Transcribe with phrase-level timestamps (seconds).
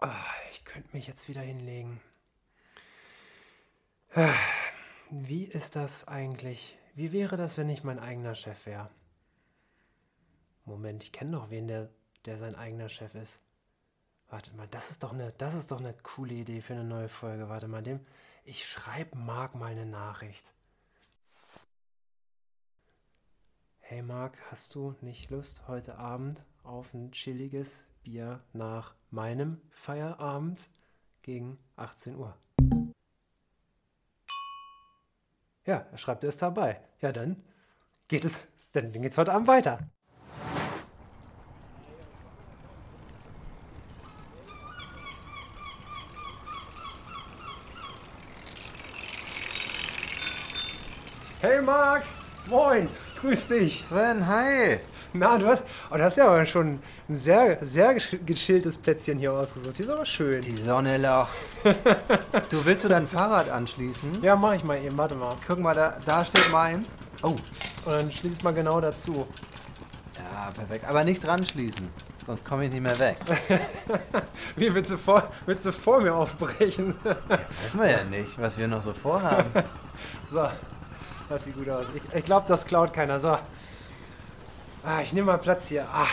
[0.00, 0.08] Oh,
[0.50, 2.00] ich könnte mich jetzt wieder hinlegen.
[4.14, 4.34] Ah,
[5.10, 6.76] wie ist das eigentlich?
[6.94, 8.90] Wie wäre das, wenn ich mein eigener Chef wäre?
[10.64, 11.90] Moment, ich kenne doch wen, der,
[12.26, 13.40] der sein eigener Chef ist.
[14.28, 17.08] Warte mal, das ist doch eine, das ist doch eine coole Idee für eine neue
[17.08, 17.48] Folge.
[17.48, 18.04] Warte mal, dem,
[18.44, 20.52] ich schreibe Marc mal eine Nachricht.
[23.78, 30.68] Hey Marc, hast du nicht Lust heute Abend auf ein chilliges Bier nach meinem Feierabend
[31.22, 32.36] gegen 18 Uhr?
[35.64, 36.80] Ja, er schreibt, ist dabei.
[37.00, 37.42] Ja, dann
[38.06, 38.38] geht es,
[38.74, 39.80] dann geht's heute Abend weiter.
[51.40, 52.04] Hey Marc,
[52.48, 52.88] moin,
[53.20, 53.84] grüß dich.
[53.84, 54.78] Sven, hi.
[55.18, 56.78] Na, du hast, oh, du hast ja aber schon
[57.08, 59.76] ein sehr, sehr gechilltes Plätzchen hier ausgesucht.
[59.76, 60.42] Hier ist aber schön.
[60.42, 61.34] Die Sonne lacht.
[62.50, 64.22] du willst du dein Fahrrad anschließen?
[64.22, 64.96] Ja, mach ich mal eben.
[64.98, 65.34] Warte mal.
[65.46, 66.98] Guck mal, da, da steht meins.
[67.22, 67.28] Oh.
[67.28, 69.26] Und dann schließ ich mal genau dazu.
[70.16, 70.84] Ja, perfekt.
[70.88, 71.88] Aber nicht dran schließen.
[72.26, 73.16] Sonst komme ich nicht mehr weg.
[74.56, 76.96] Wie willst du vor, willst du vor mir aufbrechen?
[77.04, 79.50] Weiß man ja nicht, was wir noch so vorhaben.
[80.30, 80.48] so,
[81.28, 81.86] das sieht gut aus.
[81.94, 83.20] Ich, ich glaube, das klaut keiner.
[83.20, 83.38] So.
[84.88, 85.84] Ah, ich nehme mal Platz hier.
[85.92, 86.06] Ah.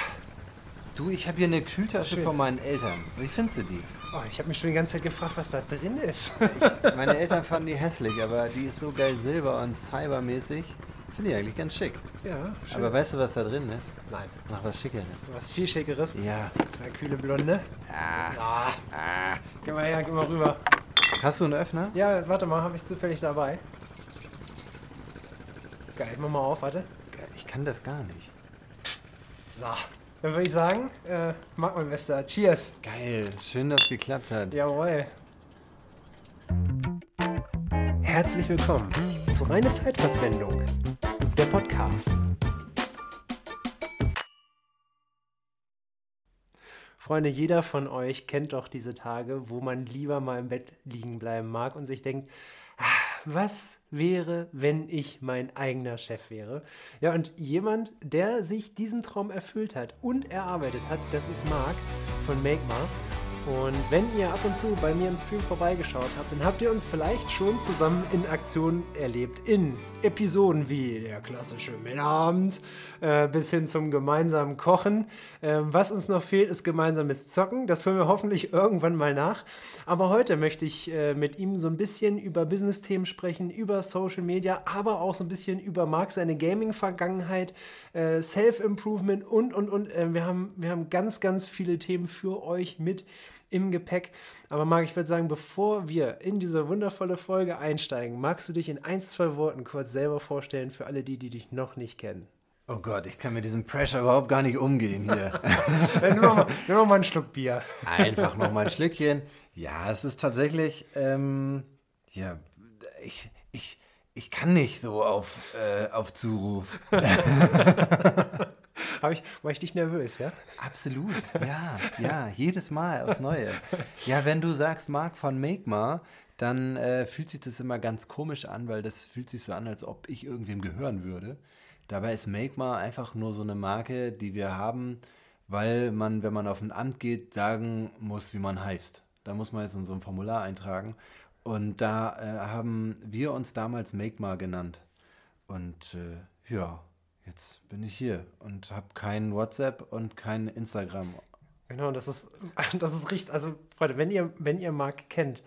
[0.95, 2.23] Du, ich habe hier eine Kühltasche Schön.
[2.23, 3.03] von meinen Eltern.
[3.17, 3.83] Wie findest du die?
[4.15, 6.31] Oh, ich habe mich schon die ganze Zeit gefragt, was da drin ist.
[6.39, 10.65] ich, meine Eltern fanden die hässlich, aber die ist so geil silber und cybermäßig.
[11.15, 11.93] Finde ich eigentlich ganz schick.
[12.23, 12.77] Ja, schön.
[12.77, 13.93] Aber weißt du, was da drin ist?
[14.09, 14.27] Nein.
[14.49, 15.05] Noch was Schickeres.
[15.31, 16.25] Was viel Schickeres?
[16.25, 16.49] Ja.
[16.67, 17.59] Zwei kühle Blonde.
[17.91, 18.31] Ah.
[18.39, 18.73] ah.
[18.91, 19.37] ah.
[19.63, 20.57] Geh mal her, geh mal rüber.
[21.21, 21.91] Hast du einen Öffner?
[21.93, 23.59] Ja, warte mal, habe ich zufällig dabei.
[25.95, 26.83] Geil, ich mach mal auf, warte.
[27.35, 28.32] Ich kann das gar nicht.
[29.55, 29.65] So,
[30.23, 32.25] dann würde ich sagen, äh, mag mein Bester.
[32.25, 32.73] Cheers.
[32.81, 34.51] Geil, schön, dass es geklappt hat.
[34.51, 35.05] Jawohl.
[38.01, 38.89] Herzlich willkommen
[39.31, 40.65] zu Reine Zeitverschwendung,
[41.37, 42.09] der Podcast.
[46.97, 51.19] Freunde, jeder von euch kennt doch diese Tage, wo man lieber mal im Bett liegen
[51.19, 52.27] bleiben mag und sich denkt,
[53.25, 56.63] was wäre, wenn ich mein eigener Chef wäre?
[57.01, 61.75] Ja, und jemand, der sich diesen Traum erfüllt hat und erarbeitet hat, das ist Marc
[62.25, 62.87] von MakeMar.
[63.45, 66.71] Und wenn ihr ab und zu bei mir im Stream vorbeigeschaut habt, dann habt ihr
[66.71, 69.49] uns vielleicht schon zusammen in Aktion erlebt.
[69.49, 72.61] In Episoden wie der klassische Männerabend
[73.01, 75.07] äh, bis hin zum gemeinsamen Kochen.
[75.41, 77.67] Äh, was uns noch fehlt, ist gemeinsames Zocken.
[77.67, 79.43] Das holen wir hoffentlich irgendwann mal nach.
[79.85, 84.23] Aber heute möchte ich äh, mit ihm so ein bisschen über Business-Themen sprechen, über Social
[84.23, 87.53] Media, aber auch so ein bisschen über Marc seine Gaming-Vergangenheit,
[87.91, 89.89] äh, Self-Improvement und, und, und.
[89.89, 93.03] Äh, wir, haben, wir haben ganz, ganz viele Themen für euch mit
[93.53, 94.11] im Gepäck.
[94.49, 98.67] Aber Marc, ich würde sagen, bevor wir in diese wundervolle Folge einsteigen, magst du dich
[98.67, 102.27] in ein, zwei Worten kurz selber vorstellen für alle die, die dich noch nicht kennen?
[102.67, 105.39] Oh Gott, ich kann mit diesem Pressure überhaupt gar nicht umgehen hier.
[106.01, 107.61] nimm, noch mal, nimm noch mal einen Schluck Bier.
[107.85, 109.21] Einfach noch mal ein Schlückchen.
[109.53, 111.63] Ja, es ist tatsächlich, ähm,
[112.09, 112.39] ja,
[113.03, 113.79] ich, ich,
[114.13, 116.79] ich kann nicht so auf, äh, auf Zuruf.
[119.11, 120.31] ich, war ich dich nervös, ja?
[120.57, 123.49] Absolut, ja, ja, jedes Mal aufs Neue.
[124.05, 126.01] Ja, wenn du sagst Marc von Makema,
[126.37, 129.67] dann äh, fühlt sich das immer ganz komisch an, weil das fühlt sich so an,
[129.67, 131.37] als ob ich irgendwem gehören würde.
[131.87, 134.99] Dabei ist Makema einfach nur so eine Marke, die wir haben,
[135.47, 139.03] weil man, wenn man auf ein Amt geht, sagen muss, wie man heißt.
[139.23, 140.95] Da muss man jetzt in so ein Formular eintragen.
[141.43, 144.81] Und da äh, haben wir uns damals Makema genannt.
[145.47, 146.81] Und äh, ja,
[147.25, 151.13] jetzt bin ich hier und habe kein WhatsApp und kein Instagram.
[151.67, 152.27] Genau, das ist,
[152.73, 153.33] das ist richtig.
[153.33, 155.43] Also, Freunde, wenn ihr, wenn ihr Marc kennt,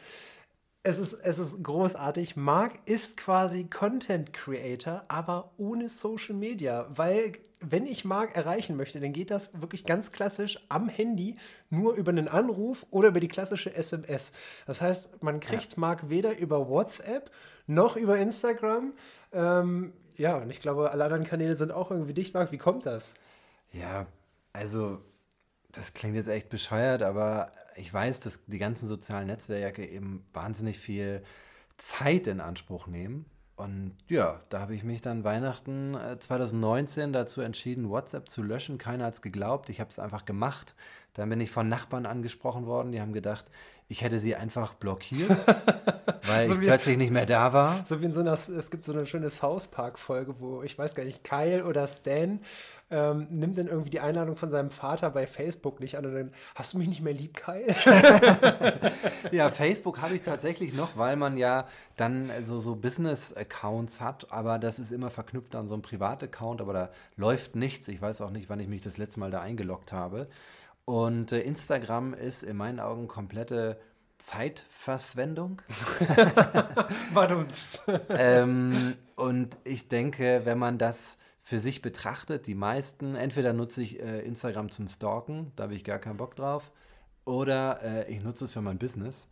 [0.82, 2.37] es ist, es ist großartig.
[2.37, 9.00] Marc ist quasi Content Creator, aber ohne Social Media, weil wenn ich Marc erreichen möchte,
[9.00, 11.37] dann geht das wirklich ganz klassisch am Handy,
[11.70, 14.32] nur über einen Anruf oder über die klassische SMS.
[14.67, 15.81] Das heißt, man kriegt ja.
[15.81, 17.31] Marc weder über WhatsApp
[17.67, 18.93] noch über Instagram.
[19.32, 22.52] Ähm, ja, und ich glaube, alle anderen Kanäle sind auch irgendwie dicht, Marc.
[22.52, 23.14] Wie kommt das?
[23.72, 24.06] Ja,
[24.52, 25.00] also
[25.72, 30.78] das klingt jetzt echt bescheuert, aber ich weiß, dass die ganzen sozialen Netzwerke eben wahnsinnig
[30.78, 31.22] viel
[31.76, 33.26] Zeit in Anspruch nehmen.
[33.56, 38.76] Und ja, da habe ich mich dann Weihnachten 2019 äh, dazu entschieden, WhatsApp zu löschen.
[38.76, 39.70] Keiner hat es geglaubt.
[39.70, 40.74] Ich habe es einfach gemacht.
[41.14, 42.92] Dann bin ich von Nachbarn angesprochen worden.
[42.92, 43.46] Die haben gedacht,
[43.88, 45.30] ich hätte sie einfach blockiert,
[46.26, 47.86] weil so ich wie, plötzlich nicht mehr da war.
[47.86, 50.94] So wie in so einer, es gibt so eine schöne South Park-Folge, wo ich weiß
[50.94, 52.40] gar nicht, Kyle oder Stan
[52.90, 56.32] ähm, nimmt dann irgendwie die Einladung von seinem Vater bei Facebook nicht an und dann,
[56.54, 57.66] hast du mich nicht mehr lieb, Kai?
[59.32, 61.66] ja, Facebook habe ich tatsächlich noch, weil man ja
[61.96, 66.72] dann so, so Business-Accounts hat, aber das ist immer verknüpft an so einem Privat-Account, aber
[66.72, 67.88] da läuft nichts.
[67.88, 70.28] Ich weiß auch nicht, wann ich mich das letzte Mal da eingeloggt habe.
[70.84, 73.80] Und äh, Instagram ist in meinen Augen komplette
[74.18, 75.60] Zeitverschwendung.
[77.14, 77.80] uns.
[78.10, 84.00] ähm, und ich denke, wenn man das für sich betrachtet, die meisten, entweder nutze ich
[84.00, 86.72] äh, Instagram zum Stalken, da habe ich gar keinen Bock drauf,
[87.25, 89.28] oder äh, ich nutze es für mein Business.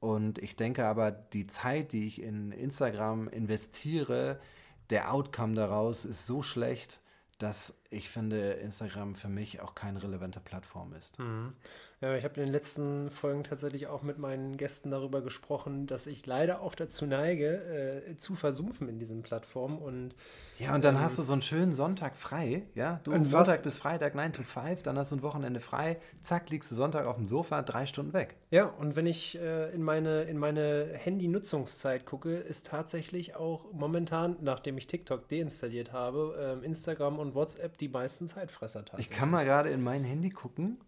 [0.00, 4.40] Und ich denke aber, die Zeit, die ich in Instagram investiere,
[4.88, 7.02] der Outcome daraus ist so schlecht,
[7.36, 11.18] dass ich finde, Instagram für mich auch keine relevante Plattform ist.
[11.18, 11.54] Mhm.
[12.00, 16.06] Ja, ich habe in den letzten Folgen tatsächlich auch mit meinen Gästen darüber gesprochen, dass
[16.06, 19.78] ich leider auch dazu neige, äh, zu versumpfen in diesen Plattformen.
[19.78, 20.14] Und,
[20.58, 23.00] ja, und dann ähm, hast du so einen schönen Sonntag frei, ja?
[23.02, 26.50] Du und Montag bis Freitag 9 to 5, dann hast du ein Wochenende frei, zack,
[26.50, 28.36] liegst du Sonntag auf dem Sofa, drei Stunden weg.
[28.50, 34.36] Ja, und wenn ich äh, in meine, in meine Handy-Nutzungszeit gucke, ist tatsächlich auch momentan,
[34.40, 39.10] nachdem ich TikTok deinstalliert habe, äh, Instagram und WhatsApp die meisten Zeitfresser tatsächlich.
[39.10, 40.78] Ich kann mal gerade in mein Handy gucken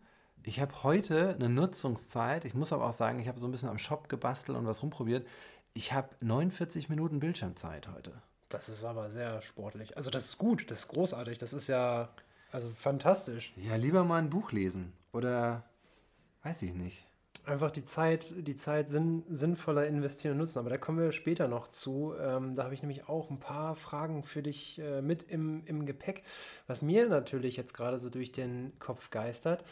[0.43, 3.69] ich habe heute eine Nutzungszeit, ich muss aber auch sagen, ich habe so ein bisschen
[3.69, 5.27] am Shop gebastelt und was rumprobiert.
[5.75, 8.13] Ich habe 49 Minuten Bildschirmzeit heute.
[8.49, 9.97] Das ist aber sehr sportlich.
[9.97, 12.09] Also das ist gut, das ist großartig, das ist ja
[12.51, 13.53] also fantastisch.
[13.57, 15.65] Ja, lieber mal ein Buch lesen oder
[16.43, 17.07] weiß ich nicht.
[17.45, 20.59] Einfach die Zeit, die Zeit sinn, sinnvoller investieren und nutzen.
[20.59, 22.15] Aber da kommen wir später noch zu.
[22.21, 25.87] Ähm, da habe ich nämlich auch ein paar Fragen für dich äh, mit im, im
[25.87, 26.23] Gepäck.
[26.67, 29.65] Was mir natürlich jetzt gerade so durch den Kopf geistert,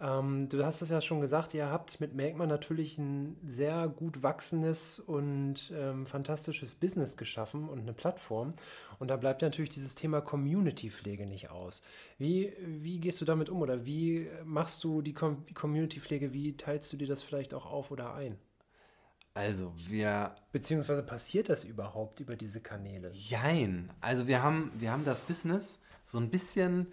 [0.00, 4.22] ähm, du hast es ja schon gesagt, ihr habt mit Merkman natürlich ein sehr gut
[4.22, 8.54] wachsendes und ähm, fantastisches Business geschaffen und eine Plattform.
[8.98, 11.82] Und da bleibt natürlich dieses Thema Community-Pflege nicht aus.
[12.18, 16.32] Wie, wie gehst du damit um oder wie machst du die Com Community-Pflege?
[16.32, 18.38] Wie teilst du dir das vielleicht auch auf oder ein?
[19.34, 20.34] Also wir.
[20.52, 23.10] Beziehungsweise passiert das überhaupt über diese Kanäle?
[23.12, 23.90] Jein.
[24.00, 26.92] Also wir haben, wir haben das Business so ein bisschen.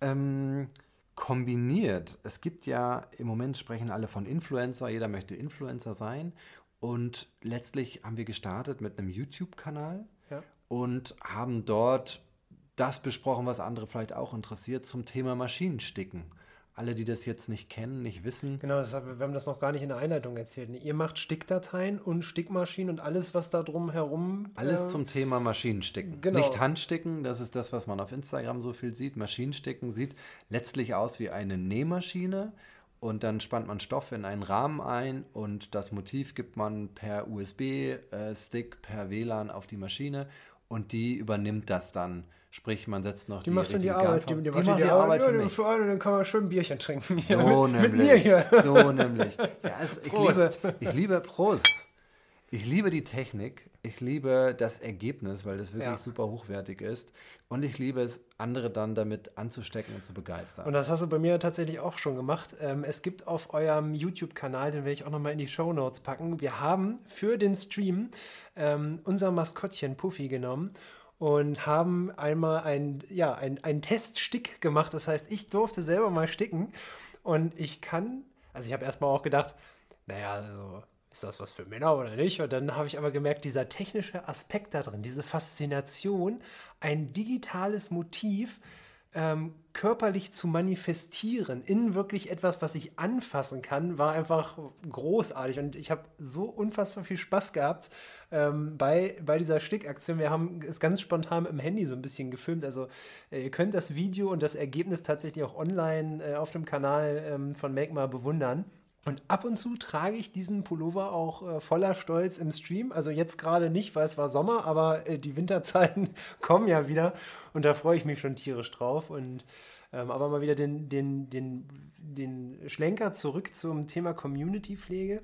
[0.00, 0.68] Ähm,
[1.14, 2.18] kombiniert.
[2.22, 6.32] Es gibt ja, im Moment sprechen alle von Influencer, jeder möchte Influencer sein.
[6.80, 10.42] Und letztlich haben wir gestartet mit einem YouTube-Kanal ja.
[10.68, 12.22] und haben dort
[12.76, 16.24] das besprochen, was andere vielleicht auch interessiert, zum Thema Maschinensticken
[16.76, 18.58] alle, die das jetzt nicht kennen, nicht wissen.
[18.58, 20.70] Genau, das, wir haben das noch gar nicht in der Einleitung erzählt.
[20.70, 24.50] Ihr macht Stickdateien und Stickmaschinen und alles, was da drum herum.
[24.56, 26.20] Alles äh, zum Thema Maschinensticken.
[26.20, 26.40] Genau.
[26.40, 29.16] Nicht Handsticken, das ist das, was man auf Instagram so viel sieht.
[29.16, 30.16] Maschinensticken sieht
[30.50, 32.52] letztlich aus wie eine Nähmaschine.
[32.98, 37.28] Und dann spannt man Stoff in einen Rahmen ein und das Motiv gibt man per
[37.28, 40.26] USB-Stick, äh, per WLAN auf die Maschine
[40.68, 42.24] und die übernimmt das dann
[42.54, 44.82] Sprich, man setzt noch die, die macht dann die Arbeit, die, die, die, macht die,
[44.84, 45.52] die Arbeit, für mich.
[45.52, 47.18] Für einen, dann kann man schön ein Bierchen trinken.
[47.18, 48.30] So nämlich.
[48.62, 49.36] So nämlich.
[49.36, 51.66] Ja, es, ich, liebe, ich liebe Prost.
[52.52, 53.68] Ich liebe die Technik.
[53.82, 55.98] Ich liebe das Ergebnis, weil das wirklich ja.
[55.98, 57.12] super hochwertig ist.
[57.48, 60.64] Und ich liebe es, andere dann damit anzustecken und zu begeistern.
[60.64, 62.54] Und das hast du bei mir tatsächlich auch schon gemacht.
[62.60, 65.98] Ähm, es gibt auf eurem YouTube-Kanal, den werde ich auch nochmal in die Show Notes
[65.98, 66.40] packen.
[66.40, 68.10] Wir haben für den Stream
[68.54, 70.72] ähm, unser Maskottchen Puffy genommen
[71.18, 74.94] und haben einmal ein, ja, ein, ein Teststick gemacht.
[74.94, 76.72] Das heißt, ich durfte selber mal sticken
[77.22, 79.54] und ich kann, also ich habe erstmal auch gedacht,
[80.06, 82.40] naja, also ist das was für Männer oder nicht?
[82.40, 86.42] Und dann habe ich aber gemerkt, dieser technische Aspekt da drin, diese Faszination,
[86.80, 88.60] ein digitales Motiv
[89.14, 95.58] ähm, körperlich zu manifestieren in wirklich etwas, was ich anfassen kann, war einfach großartig.
[95.58, 97.90] Und ich habe so unfassbar viel Spaß gehabt
[98.30, 100.18] ähm, bei, bei dieser Stickaktion.
[100.18, 102.64] Wir haben es ganz spontan im Handy so ein bisschen gefilmt.
[102.64, 102.88] Also
[103.30, 107.22] äh, ihr könnt das Video und das Ergebnis tatsächlich auch online äh, auf dem Kanal
[107.26, 108.64] ähm, von Make bewundern.
[109.04, 112.90] Und ab und zu trage ich diesen Pullover auch äh, voller Stolz im Stream.
[112.90, 117.12] Also jetzt gerade nicht, weil es war Sommer, aber äh, die Winterzeiten kommen ja wieder
[117.52, 119.10] und da freue ich mich schon tierisch drauf.
[119.10, 119.44] Und
[119.94, 121.66] ähm, aber mal wieder den, den, den,
[121.98, 125.22] den Schlenker zurück zum Thema Community-Pflege.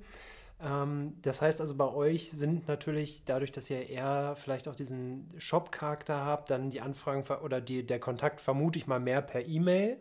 [0.63, 5.29] Ähm, das heißt also, bei euch sind natürlich dadurch, dass ihr eher vielleicht auch diesen
[5.39, 9.97] Shop-Charakter habt, dann die Anfragen oder die, der Kontakt vermute ich mal mehr per E-Mail.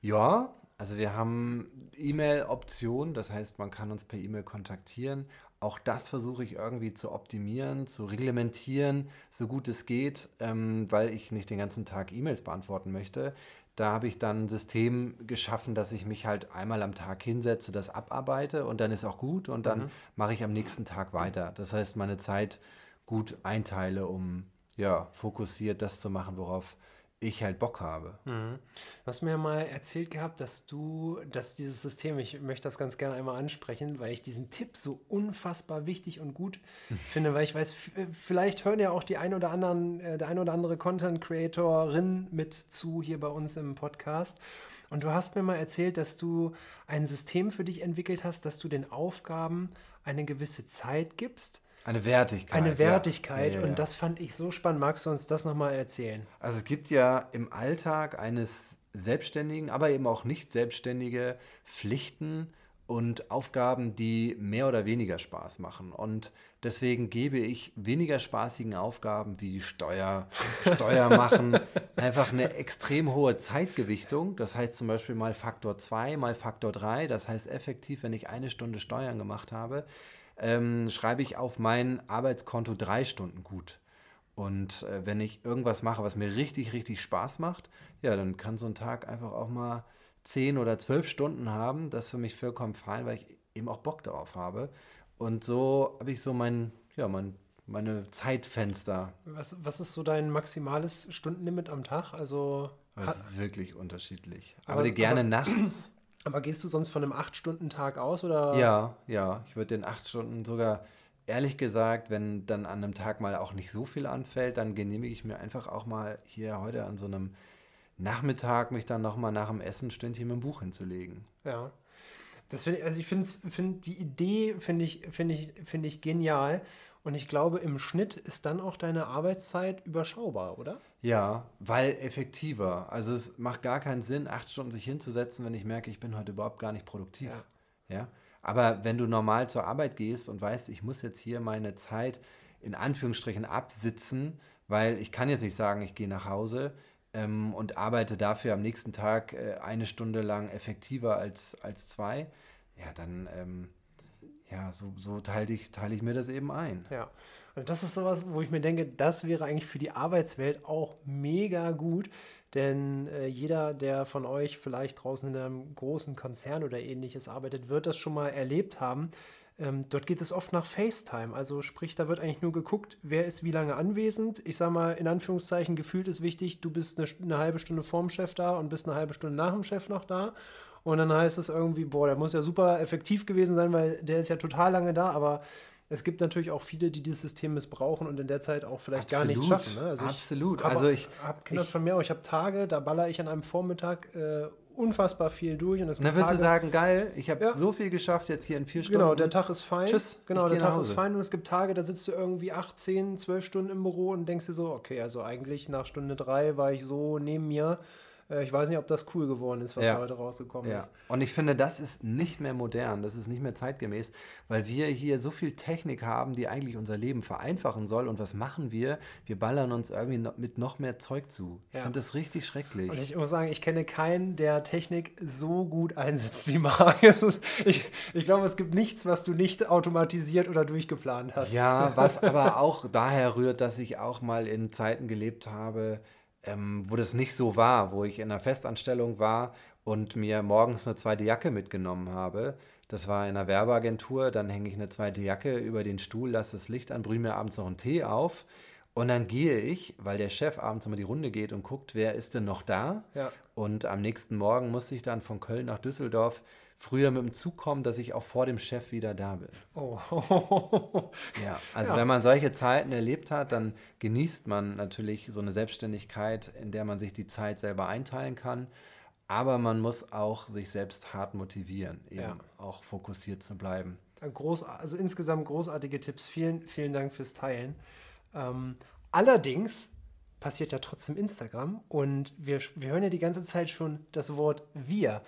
[0.00, 5.26] Ja, also wir haben E-Mail-Optionen, das heißt, man kann uns per E-Mail kontaktieren.
[5.58, 11.08] Auch das versuche ich irgendwie zu optimieren, zu reglementieren, so gut es geht, ähm, weil
[11.08, 13.34] ich nicht den ganzen Tag E-Mails beantworten möchte.
[13.74, 17.72] Da habe ich dann ein System geschaffen, dass ich mich halt einmal am Tag hinsetze,
[17.72, 19.90] das abarbeite und dann ist auch gut und dann mhm.
[20.14, 21.52] mache ich am nächsten Tag weiter.
[21.54, 22.60] Das heißt, meine Zeit
[23.06, 24.44] gut einteile, um
[24.76, 26.76] ja fokussiert das zu machen, worauf
[27.20, 28.18] ich halt Bock habe.
[28.24, 28.58] Mhm.
[29.04, 32.76] Du hast mir ja mal erzählt gehabt, dass du, dass dieses System, ich möchte das
[32.76, 36.60] ganz gerne einmal ansprechen, weil ich diesen Tipp so unfassbar wichtig und gut
[37.08, 37.74] finde, weil ich weiß,
[38.12, 42.28] vielleicht hören ja auch die ein oder anderen, äh, der ein oder andere Content Creatorin
[42.30, 44.38] mit zu hier bei uns im Podcast.
[44.90, 46.54] Und du hast mir mal erzählt, dass du
[46.86, 49.70] ein System für dich entwickelt hast, dass du den Aufgaben
[50.04, 52.60] eine gewisse Zeit gibst eine Wertigkeit.
[52.60, 53.54] Eine Wertigkeit.
[53.54, 53.62] Ja.
[53.62, 54.80] Und das fand ich so spannend.
[54.80, 56.26] Magst du uns das nochmal erzählen?
[56.40, 62.52] Also es gibt ja im Alltag eines Selbstständigen, aber eben auch nicht Selbstständige Pflichten
[62.88, 65.92] und Aufgaben, die mehr oder weniger Spaß machen.
[65.92, 66.32] Und
[66.64, 70.26] deswegen gebe ich weniger spaßigen Aufgaben wie Steuer,
[70.74, 71.60] Steuer machen,
[71.94, 74.34] einfach eine extrem hohe Zeitgewichtung.
[74.34, 77.06] Das heißt zum Beispiel mal Faktor 2, mal Faktor 3.
[77.06, 79.84] Das heißt effektiv, wenn ich eine Stunde Steuern gemacht habe,
[80.38, 83.78] ähm, schreibe ich auf mein Arbeitskonto drei Stunden gut.
[84.34, 87.70] Und äh, wenn ich irgendwas mache, was mir richtig, richtig Spaß macht,
[88.02, 89.84] ja, dann kann so ein Tag einfach auch mal
[90.24, 91.88] zehn oder zwölf Stunden haben.
[91.88, 94.68] Das ist für mich vollkommen fein, weil ich eben auch Bock darauf habe.
[95.16, 97.34] Und so habe ich so mein, ja, mein,
[97.66, 99.14] meine Zeitfenster.
[99.24, 102.12] Was, was ist so dein maximales Stundenlimit am Tag?
[102.12, 104.56] Also das ist wirklich unterschiedlich.
[104.66, 105.90] Aber, aber gerne aber, nachts.
[106.26, 108.56] Aber gehst du sonst von einem 8-Stunden-Tag aus oder?
[108.56, 109.44] Ja, ja.
[109.46, 110.84] Ich würde den 8 Stunden sogar,
[111.26, 115.12] ehrlich gesagt, wenn dann an einem Tag mal auch nicht so viel anfällt, dann genehmige
[115.12, 117.36] ich mir einfach auch mal hier heute an so einem
[117.96, 121.24] Nachmittag mich dann nochmal nach dem Essen Stündchen mit dem Buch hinzulegen.
[121.44, 121.70] Ja.
[122.48, 126.62] Das find, also ich finde find die Idee finde ich, find ich, find ich genial.
[127.02, 130.80] Und ich glaube, im Schnitt ist dann auch deine Arbeitszeit überschaubar, oder?
[131.02, 132.92] Ja, weil effektiver.
[132.92, 136.16] Also es macht gar keinen Sinn, acht Stunden sich hinzusetzen, wenn ich merke, ich bin
[136.16, 137.30] heute überhaupt gar nicht produktiv.
[137.88, 137.96] Ja.
[137.96, 138.08] ja?
[138.42, 142.20] Aber wenn du normal zur Arbeit gehst und weißt, ich muss jetzt hier meine Zeit
[142.60, 146.74] in Anführungsstrichen absitzen, weil ich kann jetzt nicht sagen, ich gehe nach Hause
[147.16, 152.26] ähm, und arbeite dafür am nächsten Tag äh, eine Stunde lang effektiver als, als zwei,
[152.76, 153.68] ja, dann ähm,
[154.50, 156.84] ja, so, so teile ich, teile ich mir das eben ein.
[156.90, 157.10] Ja.
[157.54, 160.96] Und das ist sowas, wo ich mir denke, das wäre eigentlich für die Arbeitswelt auch
[161.04, 162.10] mega gut.
[162.54, 167.68] Denn äh, jeder, der von euch vielleicht draußen in einem großen Konzern oder ähnliches arbeitet,
[167.68, 169.10] wird das schon mal erlebt haben.
[169.58, 171.34] Ähm, dort geht es oft nach FaceTime.
[171.34, 174.42] Also sprich, da wird eigentlich nur geguckt, wer ist wie lange anwesend.
[174.44, 178.10] Ich sage mal, in Anführungszeichen, gefühlt ist wichtig, du bist eine, eine halbe Stunde vorm
[178.10, 180.34] Chef da und bist eine halbe Stunde nach dem Chef noch da.
[180.84, 184.20] Und dann heißt es irgendwie, boah, der muss ja super effektiv gewesen sein, weil der
[184.20, 185.42] ist ja total lange da, aber
[185.88, 189.14] es gibt natürlich auch viele, die dieses System missbrauchen und in der Zeit auch vielleicht
[189.14, 189.22] Absolut.
[189.22, 189.82] gar nichts schaffen.
[189.82, 189.88] Ne?
[189.88, 190.60] Also Absolut.
[190.60, 193.42] Ich also ich habe ich, von mir, ich habe Tage, da baller ich an einem
[193.42, 194.46] Vormittag äh,
[194.76, 195.82] unfassbar viel durch.
[195.82, 197.52] Und es dann würdest du sagen, geil, ich habe ja.
[197.52, 199.00] so viel geschafft jetzt hier in vier Stunden.
[199.00, 199.86] Genau, der Tag ist fein.
[199.86, 200.18] Tschüss.
[200.26, 203.18] Genau, der Tag ist fein und es gibt Tage, da sitzt du irgendwie acht, zehn,
[203.18, 206.72] zwölf Stunden im Büro und denkst dir so, okay, also eigentlich nach Stunde drei war
[206.72, 207.78] ich so neben mir
[208.28, 209.94] ich weiß nicht, ob das cool geworden ist, was ja.
[209.94, 210.80] da heute rausgekommen ja.
[210.80, 210.90] ist.
[211.06, 214.10] Und ich finde, das ist nicht mehr modern, das ist nicht mehr zeitgemäß,
[214.48, 218.08] weil wir hier so viel Technik haben, die eigentlich unser Leben vereinfachen soll.
[218.08, 218.98] Und was machen wir?
[219.26, 221.60] Wir ballern uns irgendwie mit noch mehr Zeug zu.
[221.72, 222.90] Ich finde das richtig schrecklich.
[222.90, 227.02] Und ich muss sagen, ich kenne keinen, der Technik so gut einsetzt wie Marc.
[227.64, 231.52] ich, ich glaube, es gibt nichts, was du nicht automatisiert oder durchgeplant hast.
[231.52, 236.00] Ja, was aber auch daher rührt, dass ich auch mal in Zeiten gelebt habe,
[236.46, 240.86] ähm, wo das nicht so war, wo ich in einer Festanstellung war und mir morgens
[240.86, 242.56] eine zweite Jacke mitgenommen habe.
[242.88, 246.56] Das war in einer Werbeagentur, dann hänge ich eine zweite Jacke über den Stuhl, lasse
[246.56, 248.44] das Licht an, brühe mir abends noch einen Tee auf
[248.96, 252.14] und dann gehe ich, weil der Chef abends immer die Runde geht und guckt, wer
[252.14, 253.04] ist denn noch da.
[253.14, 253.30] Ja.
[253.54, 256.42] Und am nächsten Morgen musste ich dann von Köln nach Düsseldorf
[256.76, 259.48] früher mit dem Zug kommen, dass ich auch vor dem Chef wieder da bin.
[259.74, 259.98] Oh.
[261.44, 261.96] ja, also ja.
[261.96, 266.84] wenn man solche Zeiten erlebt hat, dann genießt man natürlich so eine Selbstständigkeit, in der
[266.84, 268.66] man sich die Zeit selber einteilen kann.
[269.28, 272.36] Aber man muss auch sich selbst hart motivieren, eben ja.
[272.58, 273.98] auch fokussiert zu bleiben.
[274.20, 276.28] Groß, also insgesamt großartige Tipps.
[276.28, 277.74] Vielen, vielen Dank fürs Teilen.
[278.34, 278.76] Ähm,
[279.10, 279.88] allerdings
[280.38, 284.62] passiert ja trotzdem Instagram und wir, wir hören ja die ganze Zeit schon das Wort
[284.74, 285.22] wir.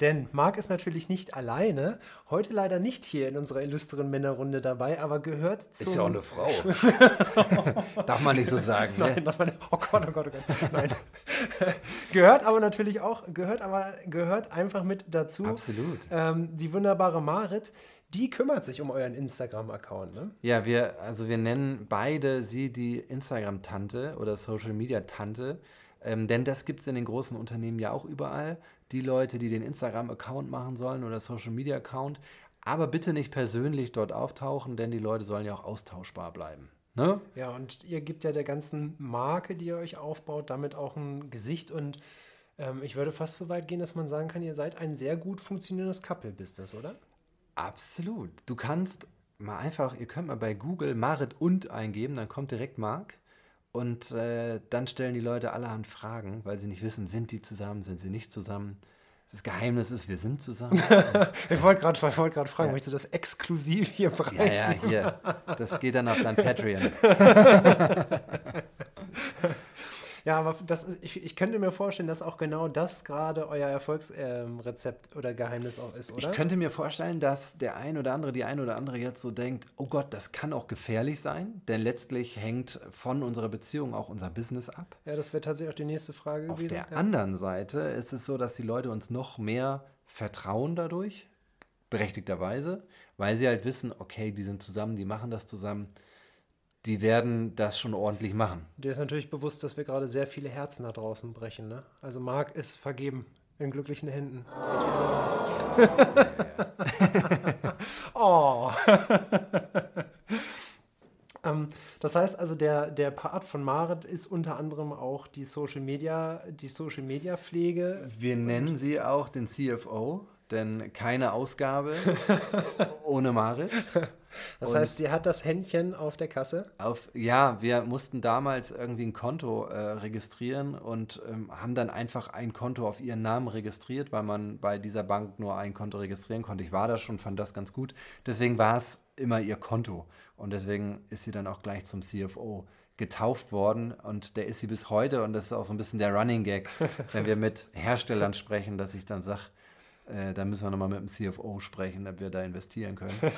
[0.00, 1.98] Denn Marc ist natürlich nicht alleine,
[2.28, 5.84] heute leider nicht hier in unserer illustren Männerrunde dabei, aber gehört zu.
[5.84, 6.50] Ist ja auch eine Frau.
[8.06, 8.92] darf man nicht so sagen.
[8.98, 9.22] Nein, ne?
[9.22, 9.58] darf man nicht.
[9.70, 10.72] Oh Gott, oh Gott, oh Gott.
[10.72, 10.90] Nein.
[12.12, 15.46] gehört aber natürlich auch, gehört aber, gehört einfach mit dazu.
[15.46, 16.00] Absolut.
[16.10, 17.72] Ähm, die wunderbare Marit,
[18.12, 20.30] die kümmert sich um euren Instagram-Account, ne?
[20.42, 25.58] Ja, wir, also wir nennen beide sie die Instagram-Tante oder Social-Media-Tante.
[26.04, 28.58] Ähm, denn das gibt es in den großen Unternehmen ja auch überall.
[28.92, 32.20] Die Leute, die den Instagram-Account machen sollen oder Social-Media-Account.
[32.60, 36.68] Aber bitte nicht persönlich dort auftauchen, denn die Leute sollen ja auch austauschbar bleiben.
[36.94, 37.20] Ne?
[37.34, 41.30] Ja, und ihr gebt ja der ganzen Marke, die ihr euch aufbaut, damit auch ein
[41.30, 41.98] Gesicht und
[42.58, 45.16] ähm, ich würde fast so weit gehen, dass man sagen kann, ihr seid ein sehr
[45.16, 46.96] gut funktionierendes Couple-Business, oder?
[47.54, 48.30] Absolut.
[48.46, 49.06] Du kannst
[49.38, 53.18] mal einfach, ihr könnt mal bei Google Marit und eingeben, dann kommt direkt Mark.
[53.76, 57.82] Und äh, dann stellen die Leute allerhand Fragen, weil sie nicht wissen, sind die zusammen,
[57.82, 58.78] sind sie nicht zusammen.
[59.30, 60.78] Das Geheimnis ist, wir sind zusammen.
[61.50, 62.72] ich wollte gerade wollt fragen, ja.
[62.72, 64.90] möchtest du das exklusiv hier preisgeben?
[64.90, 65.54] Ja, ja, hier.
[65.58, 66.90] Das geht dann auf dein Patreon.
[70.26, 73.68] Ja, aber das ist, ich, ich könnte mir vorstellen, dass auch genau das gerade euer
[73.68, 76.18] Erfolgsrezept ähm, oder Geheimnis auch ist, oder?
[76.18, 79.30] Ich könnte mir vorstellen, dass der ein oder andere, die ein oder andere jetzt so
[79.30, 84.08] denkt, oh Gott, das kann auch gefährlich sein, denn letztlich hängt von unserer Beziehung auch
[84.08, 84.96] unser Business ab.
[85.04, 86.76] Ja, das wäre tatsächlich auch die nächste Frage Auf gewesen.
[86.76, 87.00] Auf der ja.
[87.00, 91.28] anderen Seite ist es so, dass die Leute uns noch mehr vertrauen dadurch,
[91.88, 92.82] berechtigterweise,
[93.16, 95.94] weil sie halt wissen, okay, die sind zusammen, die machen das zusammen
[96.86, 98.64] die werden das schon ordentlich machen.
[98.76, 101.68] Dir ist natürlich bewusst, dass wir gerade sehr viele Herzen da draußen brechen.
[101.68, 101.82] Ne?
[102.00, 103.26] Also Marc ist vergeben
[103.58, 104.44] in glücklichen Händen.
[108.14, 108.70] oh.
[111.44, 111.68] ähm,
[112.00, 116.42] das heißt also, der, der Part von Marit ist unter anderem auch die Social Media,
[116.48, 118.08] die Social Media Pflege.
[118.16, 121.96] Wir nennen sie auch den CFO, denn keine Ausgabe
[123.04, 123.70] ohne Marit.
[124.60, 126.70] Das und heißt, sie hat das Händchen auf der Kasse?
[126.78, 132.28] Auf, ja, wir mussten damals irgendwie ein Konto äh, registrieren und ähm, haben dann einfach
[132.28, 136.42] ein Konto auf ihren Namen registriert, weil man bei dieser Bank nur ein Konto registrieren
[136.42, 136.64] konnte.
[136.64, 137.94] Ich war da schon, fand das ganz gut.
[138.24, 140.06] Deswegen war es immer ihr Konto.
[140.36, 144.66] Und deswegen ist sie dann auch gleich zum CFO getauft worden und der ist sie
[144.66, 146.68] bis heute und das ist auch so ein bisschen der Running Gag,
[147.12, 149.42] wenn wir mit Herstellern sprechen, dass ich dann sage,
[150.06, 153.12] äh, da müssen wir nochmal mit dem CFO sprechen, ob wir da investieren können.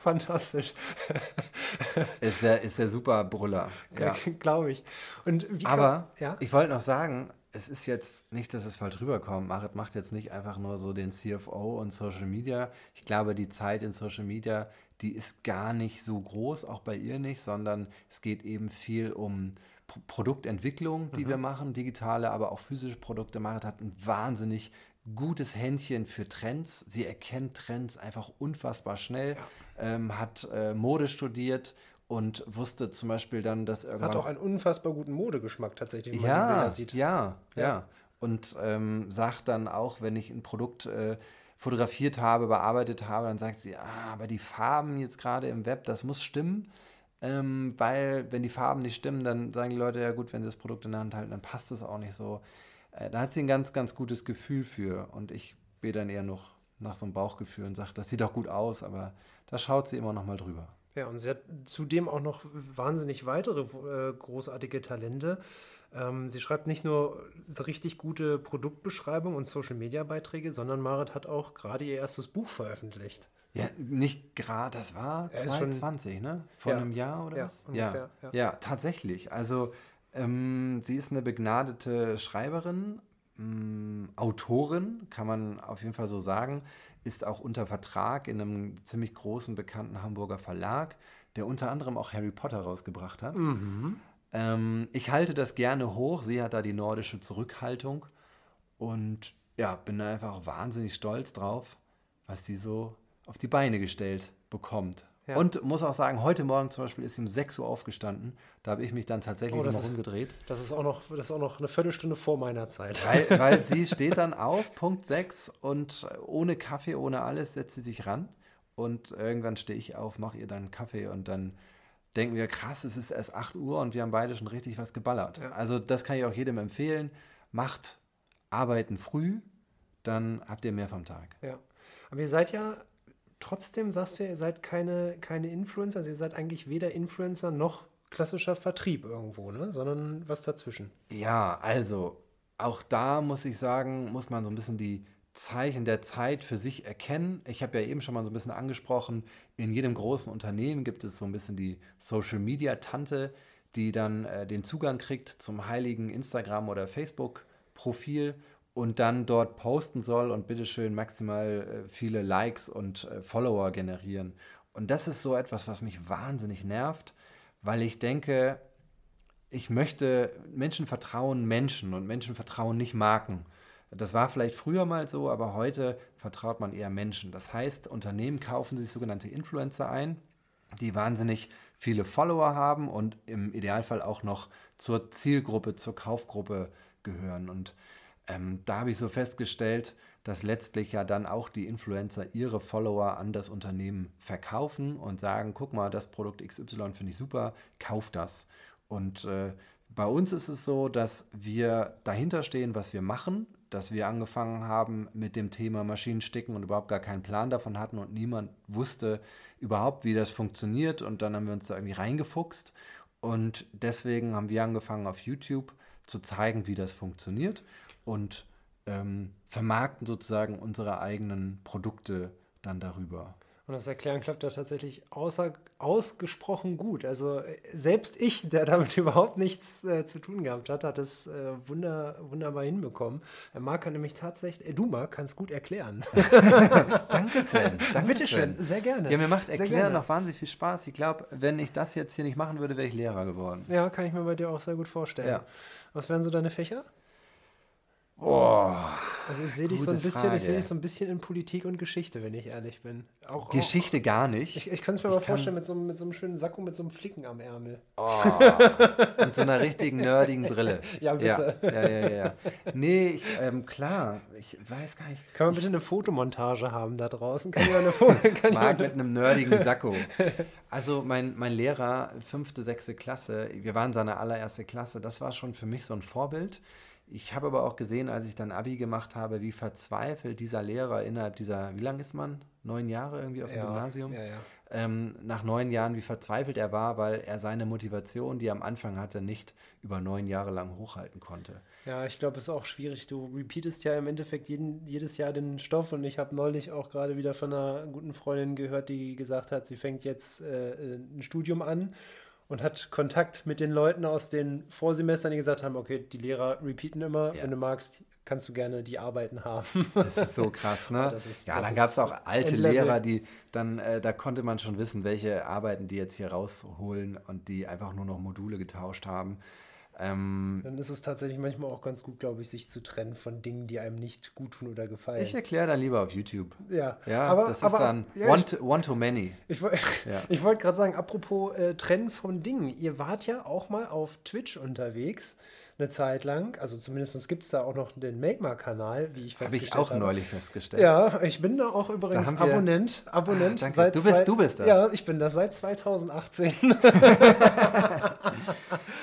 [0.00, 0.74] Fantastisch.
[2.20, 3.68] ist, der, ist der super Brüller.
[3.98, 4.14] Ja.
[4.38, 4.84] Glaube ich.
[5.24, 6.36] Und Aber ja?
[6.40, 9.48] ich wollte noch sagen, es ist jetzt nicht, dass es falsch rüberkommt.
[9.48, 12.70] Marit macht jetzt nicht einfach nur so den CFO und Social Media.
[12.94, 14.68] Ich glaube, die Zeit in Social Media,
[15.00, 19.12] die ist gar nicht so groß, auch bei ihr nicht, sondern es geht eben viel
[19.12, 19.54] um
[20.06, 21.28] Produktentwicklung, die mhm.
[21.28, 23.40] wir machen, digitale, aber auch physische Produkte.
[23.40, 24.72] Marit hat ein wahnsinnig
[25.14, 26.84] gutes Händchen für Trends.
[26.88, 29.94] Sie erkennt Trends einfach unfassbar schnell, ja.
[29.94, 31.74] ähm, hat äh, Mode studiert
[32.08, 34.08] und wusste zum Beispiel dann, dass irgendwann...
[34.08, 36.92] Hat auch einen unfassbar guten Modegeschmack tatsächlich, wenn ja, man die Bilder sieht.
[36.92, 37.88] Ja, ja, ja.
[38.18, 41.16] Und ähm, sagt dann auch, wenn ich ein Produkt äh,
[41.56, 45.84] fotografiert habe, bearbeitet habe, dann sagt sie, ah, aber die Farben jetzt gerade im Web,
[45.84, 46.70] das muss stimmen.
[47.26, 50.48] Ähm, weil, wenn die Farben nicht stimmen, dann sagen die Leute, ja gut, wenn sie
[50.48, 52.40] das Produkt in der Hand halten, dann passt es auch nicht so.
[52.92, 55.08] Äh, da hat sie ein ganz, ganz gutes Gefühl für.
[55.12, 58.32] Und ich bin dann eher noch nach so einem Bauchgefühl und sage, das sieht doch
[58.32, 59.12] gut aus, aber
[59.46, 60.68] da schaut sie immer noch mal drüber.
[60.94, 65.40] Ja, und sie hat zudem auch noch wahnsinnig weitere äh, großartige Talente.
[65.94, 71.54] Ähm, sie schreibt nicht nur so richtig gute Produktbeschreibungen und Social-Media-Beiträge, sondern Marit hat auch
[71.54, 73.28] gerade ihr erstes Buch veröffentlicht.
[73.56, 76.44] Ja, nicht gerade, das war 2020, ne?
[76.58, 76.78] Vor ja.
[76.78, 77.64] einem Jahr oder ja, was?
[77.66, 78.50] Ungefähr, ja, ja.
[78.52, 79.32] tatsächlich.
[79.32, 79.72] Also
[80.12, 83.00] ähm, sie ist eine begnadete Schreiberin,
[83.38, 86.62] ähm, Autorin, kann man auf jeden Fall so sagen,
[87.04, 90.96] ist auch unter Vertrag in einem ziemlich großen, bekannten Hamburger Verlag,
[91.36, 93.36] der unter anderem auch Harry Potter rausgebracht hat.
[93.36, 93.96] Mhm.
[94.32, 96.22] Ähm, ich halte das gerne hoch.
[96.22, 98.06] Sie hat da die nordische Zurückhaltung
[98.78, 101.78] und ja, bin da einfach wahnsinnig stolz drauf,
[102.26, 105.04] was sie so auf die Beine gestellt bekommt.
[105.26, 105.36] Ja.
[105.36, 108.38] Und muss auch sagen, heute Morgen zum Beispiel ist sie um 6 Uhr aufgestanden.
[108.62, 110.36] Da habe ich mich dann tatsächlich oh, mal rumgedreht.
[110.46, 113.04] Das ist, auch noch, das ist auch noch eine Viertelstunde vor meiner Zeit.
[113.04, 117.80] Weil, weil sie steht dann auf, Punkt 6, und ohne Kaffee, ohne alles setzt sie
[117.80, 118.28] sich ran.
[118.76, 121.56] Und irgendwann stehe ich auf, mache ihr dann einen Kaffee und dann
[122.14, 124.92] denken wir, krass, es ist erst 8 Uhr und wir haben beide schon richtig was
[124.92, 125.38] geballert.
[125.38, 125.50] Ja.
[125.52, 127.10] Also das kann ich auch jedem empfehlen.
[127.50, 127.98] Macht
[128.50, 129.40] Arbeiten früh,
[130.04, 131.36] dann habt ihr mehr vom Tag.
[131.42, 131.58] Ja.
[132.10, 132.76] Aber ihr seid ja
[133.40, 137.86] trotzdem sagst du ihr seid keine, keine Influencer, also ihr seid eigentlich weder Influencer noch
[138.10, 139.72] klassischer Vertrieb irgendwo, ne?
[139.72, 140.90] sondern was dazwischen.
[141.10, 142.22] Ja, also
[142.58, 146.56] auch da muss ich sagen, muss man so ein bisschen die Zeichen der Zeit für
[146.56, 147.42] sich erkennen.
[147.46, 149.24] Ich habe ja eben schon mal so ein bisschen angesprochen,
[149.56, 153.34] in jedem großen Unternehmen gibt es so ein bisschen die Social-Media-Tante,
[153.74, 158.34] die dann äh, den Zugang kriegt zum heiligen Instagram- oder Facebook-Profil
[158.76, 164.34] und dann dort posten soll und bitteschön maximal äh, viele Likes und äh, Follower generieren.
[164.74, 167.14] Und das ist so etwas, was mich wahnsinnig nervt,
[167.62, 168.60] weil ich denke,
[169.48, 173.46] ich möchte, Menschen vertrauen Menschen und Menschen vertrauen nicht Marken.
[173.90, 177.32] Das war vielleicht früher mal so, aber heute vertraut man eher Menschen.
[177.32, 180.20] Das heißt, Unternehmen kaufen sich sogenannte Influencer ein,
[180.82, 186.70] die wahnsinnig viele Follower haben und im Idealfall auch noch zur Zielgruppe, zur Kaufgruppe
[187.02, 187.48] gehören.
[187.48, 187.74] Und
[188.28, 193.16] ähm, da habe ich so festgestellt, dass letztlich ja dann auch die Influencer ihre Follower
[193.16, 198.10] an das Unternehmen verkaufen und sagen, guck mal, das Produkt XY finde ich super, kauf
[198.10, 198.46] das.
[198.88, 199.52] Und äh,
[199.88, 204.64] bei uns ist es so, dass wir dahinter stehen, was wir machen, dass wir angefangen
[204.64, 209.20] haben mit dem Thema Maschinensticken und überhaupt gar keinen Plan davon hatten und niemand wusste
[209.60, 211.02] überhaupt, wie das funktioniert.
[211.02, 212.72] Und dann haben wir uns da irgendwie reingefuchst.
[213.20, 215.72] Und deswegen haben wir angefangen auf YouTube
[216.06, 217.62] zu zeigen, wie das funktioniert
[218.06, 218.46] und
[218.86, 222.30] ähm, vermarkten sozusagen unsere eigenen Produkte
[222.62, 223.34] dann darüber.
[223.66, 227.04] Und das Erklären klappt da tatsächlich außer, ausgesprochen gut.
[227.04, 227.42] Also
[227.72, 232.16] selbst ich, der damit überhaupt nichts äh, zu tun gehabt hat, hat es äh, wunder,
[232.20, 233.22] wunderbar hinbekommen.
[233.54, 236.04] Äh, Marc kann nämlich tatsächlich, äh, du Marc, kannst gut erklären.
[237.08, 237.78] danke Sven.
[237.92, 239.10] Danke Bitte schön, sehr gerne.
[239.10, 240.86] Ja, mir macht Erklären noch wahnsinnig viel Spaß.
[240.86, 243.66] Ich glaube, wenn ich das jetzt hier nicht machen würde, wäre ich Lehrer geworden.
[243.68, 245.28] Ja, kann ich mir bei dir auch sehr gut vorstellen.
[245.28, 245.44] Ja.
[245.92, 246.84] Was wären so deine Fächer?
[248.18, 248.74] Oh,
[249.28, 251.64] also ich sehe dich so ein bisschen, ich sehe dich so ein bisschen in Politik
[251.64, 253.04] und Geschichte, wenn ich ehrlich bin.
[253.26, 254.56] Auch, Geschichte auch, gar nicht.
[254.56, 256.60] Ich, ich kann es mir ich mal vorstellen mit so, mit so einem schönen Sakko
[256.62, 257.80] mit so einem Flicken am Ärmel.
[257.96, 258.22] Oh,
[259.18, 260.80] und so einer richtigen nerdigen Brille.
[261.00, 261.58] Ja, bitte.
[261.60, 262.34] Ja, ja, ja, ja.
[262.72, 265.22] Nee, ich, ähm, klar, ich weiß gar nicht.
[265.34, 267.50] Kann man bitte eine Fotomontage haben da draußen?
[267.50, 269.94] Kann ich eine Foto, kann Marc mit einem nerdigen Sakko.
[270.68, 275.54] Also mein, mein Lehrer, fünfte, sechste Klasse, wir waren seine allererste Klasse, das war schon
[275.54, 276.60] für mich so ein Vorbild.
[277.08, 281.04] Ich habe aber auch gesehen, als ich dann Abi gemacht habe, wie verzweifelt dieser Lehrer
[281.04, 282.40] innerhalb dieser, wie lange ist man?
[282.64, 284.12] Neun Jahre irgendwie auf dem ja, Gymnasium?
[284.12, 284.38] Ja, ja.
[284.68, 288.62] Ähm, nach neun Jahren, wie verzweifelt er war, weil er seine Motivation, die er am
[288.62, 291.60] Anfang hatte, nicht über neun Jahre lang hochhalten konnte.
[291.84, 293.06] Ja, ich glaube, es ist auch schwierig.
[293.06, 296.90] Du repeatest ja im Endeffekt jeden, jedes Jahr den Stoff und ich habe neulich auch
[296.90, 301.22] gerade wieder von einer guten Freundin gehört, die gesagt hat, sie fängt jetzt äh, ein
[301.22, 301.94] Studium an
[302.48, 306.62] und hat Kontakt mit den Leuten aus den Vorsemestern, die gesagt haben, okay, die Lehrer
[306.62, 307.42] repeaten immer, ja.
[307.42, 309.66] wenn du magst, kannst du gerne die Arbeiten haben.
[309.94, 311.12] Das ist so krass, ne?
[311.16, 314.78] Ist, ja, dann gab es auch alte Lehrer, die dann, äh, da konnte man schon
[314.78, 319.38] wissen, welche Arbeiten die jetzt hier rausholen und die einfach nur noch Module getauscht haben.
[319.98, 323.40] Ähm, dann ist es tatsächlich manchmal auch ganz gut, glaube ich, sich zu trennen von
[323.40, 325.22] Dingen, die einem nicht gut tun oder gefallen.
[325.22, 326.54] Ich erkläre dann lieber auf YouTube.
[326.68, 329.32] Ja, ja aber, das ist aber, dann ja, one, to, one, to, many.
[329.48, 329.70] Ich, ja.
[330.28, 332.76] ich wollte gerade sagen, apropos äh, Trennen von Dingen.
[332.76, 335.38] Ihr wart ja auch mal auf Twitch unterwegs
[335.78, 336.58] eine Zeit lang.
[336.60, 339.80] Also zumindest gibt es da auch noch den Make-Ma-Kanal, wie ich festgestellt habe.
[339.80, 340.00] Habe ich auch habe.
[340.00, 340.82] neulich festgestellt.
[340.82, 343.02] Ja, ich bin da auch übrigens da Abonnent.
[343.06, 344.66] Abonnent ah, seit du, bist, zwei, du bist das.
[344.66, 346.54] Ja, ich bin das seit 2018.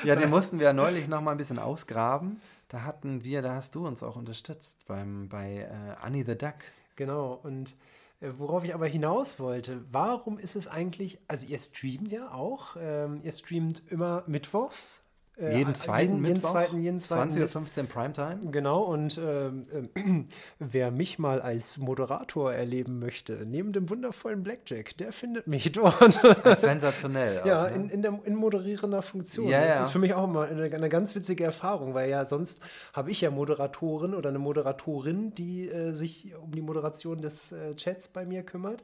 [0.03, 2.41] ja, den mussten wir ja neulich noch mal ein bisschen ausgraben.
[2.69, 6.55] Da hatten wir, da hast du uns auch unterstützt beim, bei äh, Annie the Duck.
[6.95, 7.75] Genau, und
[8.19, 12.77] äh, Worauf ich aber hinaus wollte, warum ist es eigentlich, also ihr streamt ja auch,
[12.79, 15.02] ähm, ihr streamt immer mittwochs
[15.37, 18.51] äh, jeden zweiten jeden, jeden zweiten, jeden zweiten 20.15 Uhr Primetime.
[18.51, 20.23] Genau, und äh, äh,
[20.59, 26.19] wer mich mal als Moderator erleben möchte, neben dem wundervollen Blackjack, der findet mich dort.
[26.57, 27.41] Sensationell.
[27.41, 27.75] Auch, ja, ne?
[27.75, 29.49] in, in, der, in moderierender Funktion.
[29.49, 29.81] Ja, das ja.
[29.83, 32.61] ist für mich auch immer eine, eine ganz witzige Erfahrung, weil ja sonst
[32.93, 37.75] habe ich ja Moderatorin oder eine Moderatorin, die äh, sich um die Moderation des äh,
[37.75, 38.83] Chats bei mir kümmert.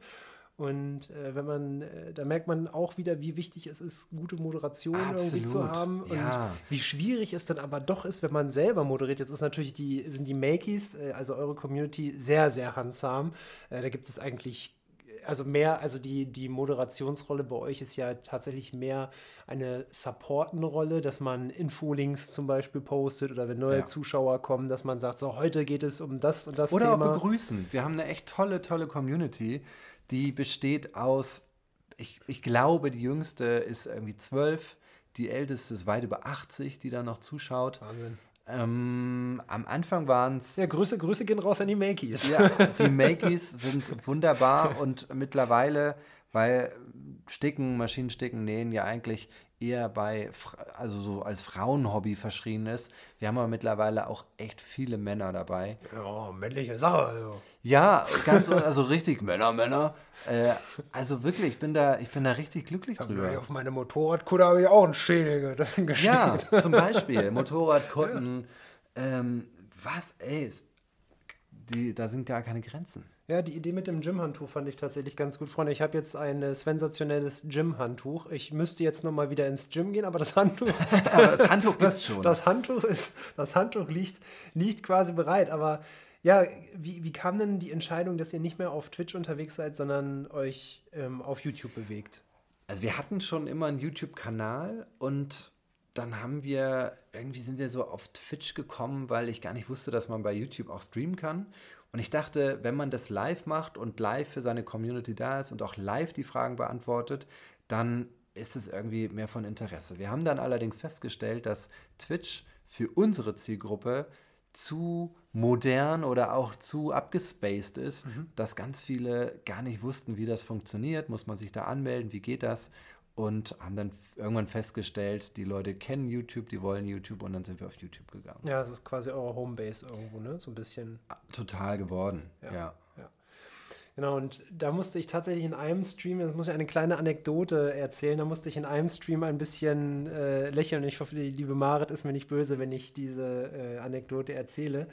[0.60, 4.36] Und äh, wenn man, äh, da merkt man auch wieder, wie wichtig es ist, gute
[4.36, 5.22] Moderation Absolut.
[5.22, 6.54] irgendwie zu haben und ja.
[6.68, 9.20] wie schwierig es dann aber doch ist, wenn man selber moderiert.
[9.20, 13.32] Jetzt ist natürlich die, sind die Makies, äh, also eure Community, sehr, sehr handsam.
[13.70, 14.76] Äh, da gibt es eigentlich
[15.26, 19.10] also mehr, also die, die Moderationsrolle bei euch ist ja tatsächlich mehr
[19.46, 23.84] eine supportende Rolle, dass man Infolinks zum Beispiel postet oder wenn neue ja.
[23.84, 26.96] Zuschauer kommen, dass man sagt, so heute geht es um das und das oder Thema.
[26.96, 27.66] Oder auch begrüßen.
[27.70, 29.62] Wir haben eine echt tolle, tolle Community
[30.10, 31.42] die besteht aus,
[31.96, 34.76] ich, ich glaube, die jüngste ist irgendwie zwölf,
[35.16, 37.80] die älteste ist weit über 80, die da noch zuschaut.
[37.80, 38.18] Wahnsinn.
[38.46, 40.56] Ähm, am Anfang waren es.
[40.56, 42.28] Ja, Grüße, Grüße gehen raus an die Makies.
[42.28, 45.94] Ja, die Makies sind wunderbar und mittlerweile,
[46.32, 46.74] weil
[47.28, 49.28] Sticken, Maschinensticken, Nähen ja eigentlich
[49.60, 50.30] eher bei,
[50.76, 52.90] also so als Frauenhobby verschrien ist.
[53.18, 55.78] Wir haben aber mittlerweile auch echt viele Männer dabei.
[55.94, 57.06] Ja, männliche Sache.
[57.06, 57.42] Also.
[57.62, 59.94] Ja, ganz, also richtig Männer, Männer.
[60.26, 60.52] Äh,
[60.92, 63.38] also wirklich, ich bin da, ich bin da richtig glücklich hab drüber.
[63.38, 66.04] Auf meine Motorradkutte habe ich auch einen Schädel geschickt.
[66.04, 68.46] Ja, zum Beispiel Motorradkutten.
[68.96, 69.02] Ja.
[69.02, 69.46] Ähm,
[69.82, 70.50] was, ey,
[71.50, 73.04] die, da sind gar keine Grenzen.
[73.30, 75.70] Ja, die Idee mit dem Gym-Handtuch fand ich tatsächlich ganz gut, Freunde.
[75.70, 78.28] Ich habe jetzt ein äh, sensationelles Gym-Handtuch.
[78.32, 80.66] Ich müsste jetzt noch mal wieder ins Gym gehen, aber das Handtuch.
[81.12, 82.22] aber das Handtuch gibt's schon.
[82.22, 84.18] Das Handtuch ist, das Handtuch liegt,
[84.54, 85.48] liegt quasi bereit.
[85.48, 85.80] Aber
[86.24, 89.76] ja, wie, wie kam denn die Entscheidung, dass ihr nicht mehr auf Twitch unterwegs seid,
[89.76, 92.22] sondern euch ähm, auf YouTube bewegt?
[92.66, 95.52] Also wir hatten schon immer einen YouTube-Kanal und
[95.94, 99.92] dann haben wir, irgendwie sind wir so auf Twitch gekommen, weil ich gar nicht wusste,
[99.92, 101.46] dass man bei YouTube auch streamen kann.
[101.92, 105.52] Und ich dachte, wenn man das live macht und live für seine Community da ist
[105.52, 107.26] und auch live die Fragen beantwortet,
[107.68, 109.98] dann ist es irgendwie mehr von Interesse.
[109.98, 114.06] Wir haben dann allerdings festgestellt, dass Twitch für unsere Zielgruppe
[114.52, 118.28] zu modern oder auch zu abgespaced ist, mhm.
[118.36, 121.08] dass ganz viele gar nicht wussten, wie das funktioniert.
[121.08, 122.12] Muss man sich da anmelden?
[122.12, 122.70] Wie geht das?
[123.20, 127.60] Und haben dann irgendwann festgestellt, die Leute kennen YouTube, die wollen YouTube und dann sind
[127.60, 128.40] wir auf YouTube gegangen.
[128.44, 130.38] Ja, es ist quasi eure Homebase irgendwo, ne?
[130.40, 130.98] So ein bisschen.
[131.30, 132.52] Total geworden, ja.
[132.52, 132.74] ja.
[133.96, 137.74] Genau, und da musste ich tatsächlich in einem Stream, das muss ich eine kleine Anekdote
[137.74, 140.84] erzählen, da musste ich in einem Stream ein bisschen äh, lächeln.
[140.84, 144.86] Ich hoffe, die liebe Marit ist mir nicht böse, wenn ich diese äh, Anekdote erzähle.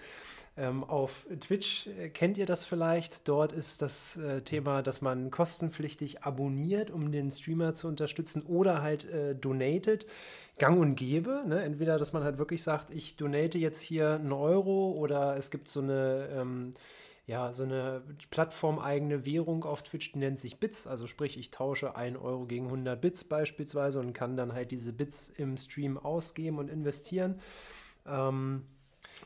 [0.58, 3.28] Ähm, auf Twitch äh, kennt ihr das vielleicht.
[3.28, 8.82] Dort ist das äh, Thema, dass man kostenpflichtig abonniert, um den Streamer zu unterstützen oder
[8.82, 10.08] halt äh, donated.
[10.58, 11.44] Gang und gäbe.
[11.46, 11.62] Ne?
[11.62, 15.70] Entweder, dass man halt wirklich sagt, ich donate jetzt hier einen Euro oder es gibt
[15.70, 16.74] so eine ähm,
[17.28, 20.88] ja, so eine plattformeigene Währung auf Twitch, die nennt sich Bits.
[20.88, 24.94] Also sprich, ich tausche 1 Euro gegen 100 Bits beispielsweise und kann dann halt diese
[24.94, 27.42] Bits im Stream ausgeben und investieren.
[28.06, 28.64] Ähm,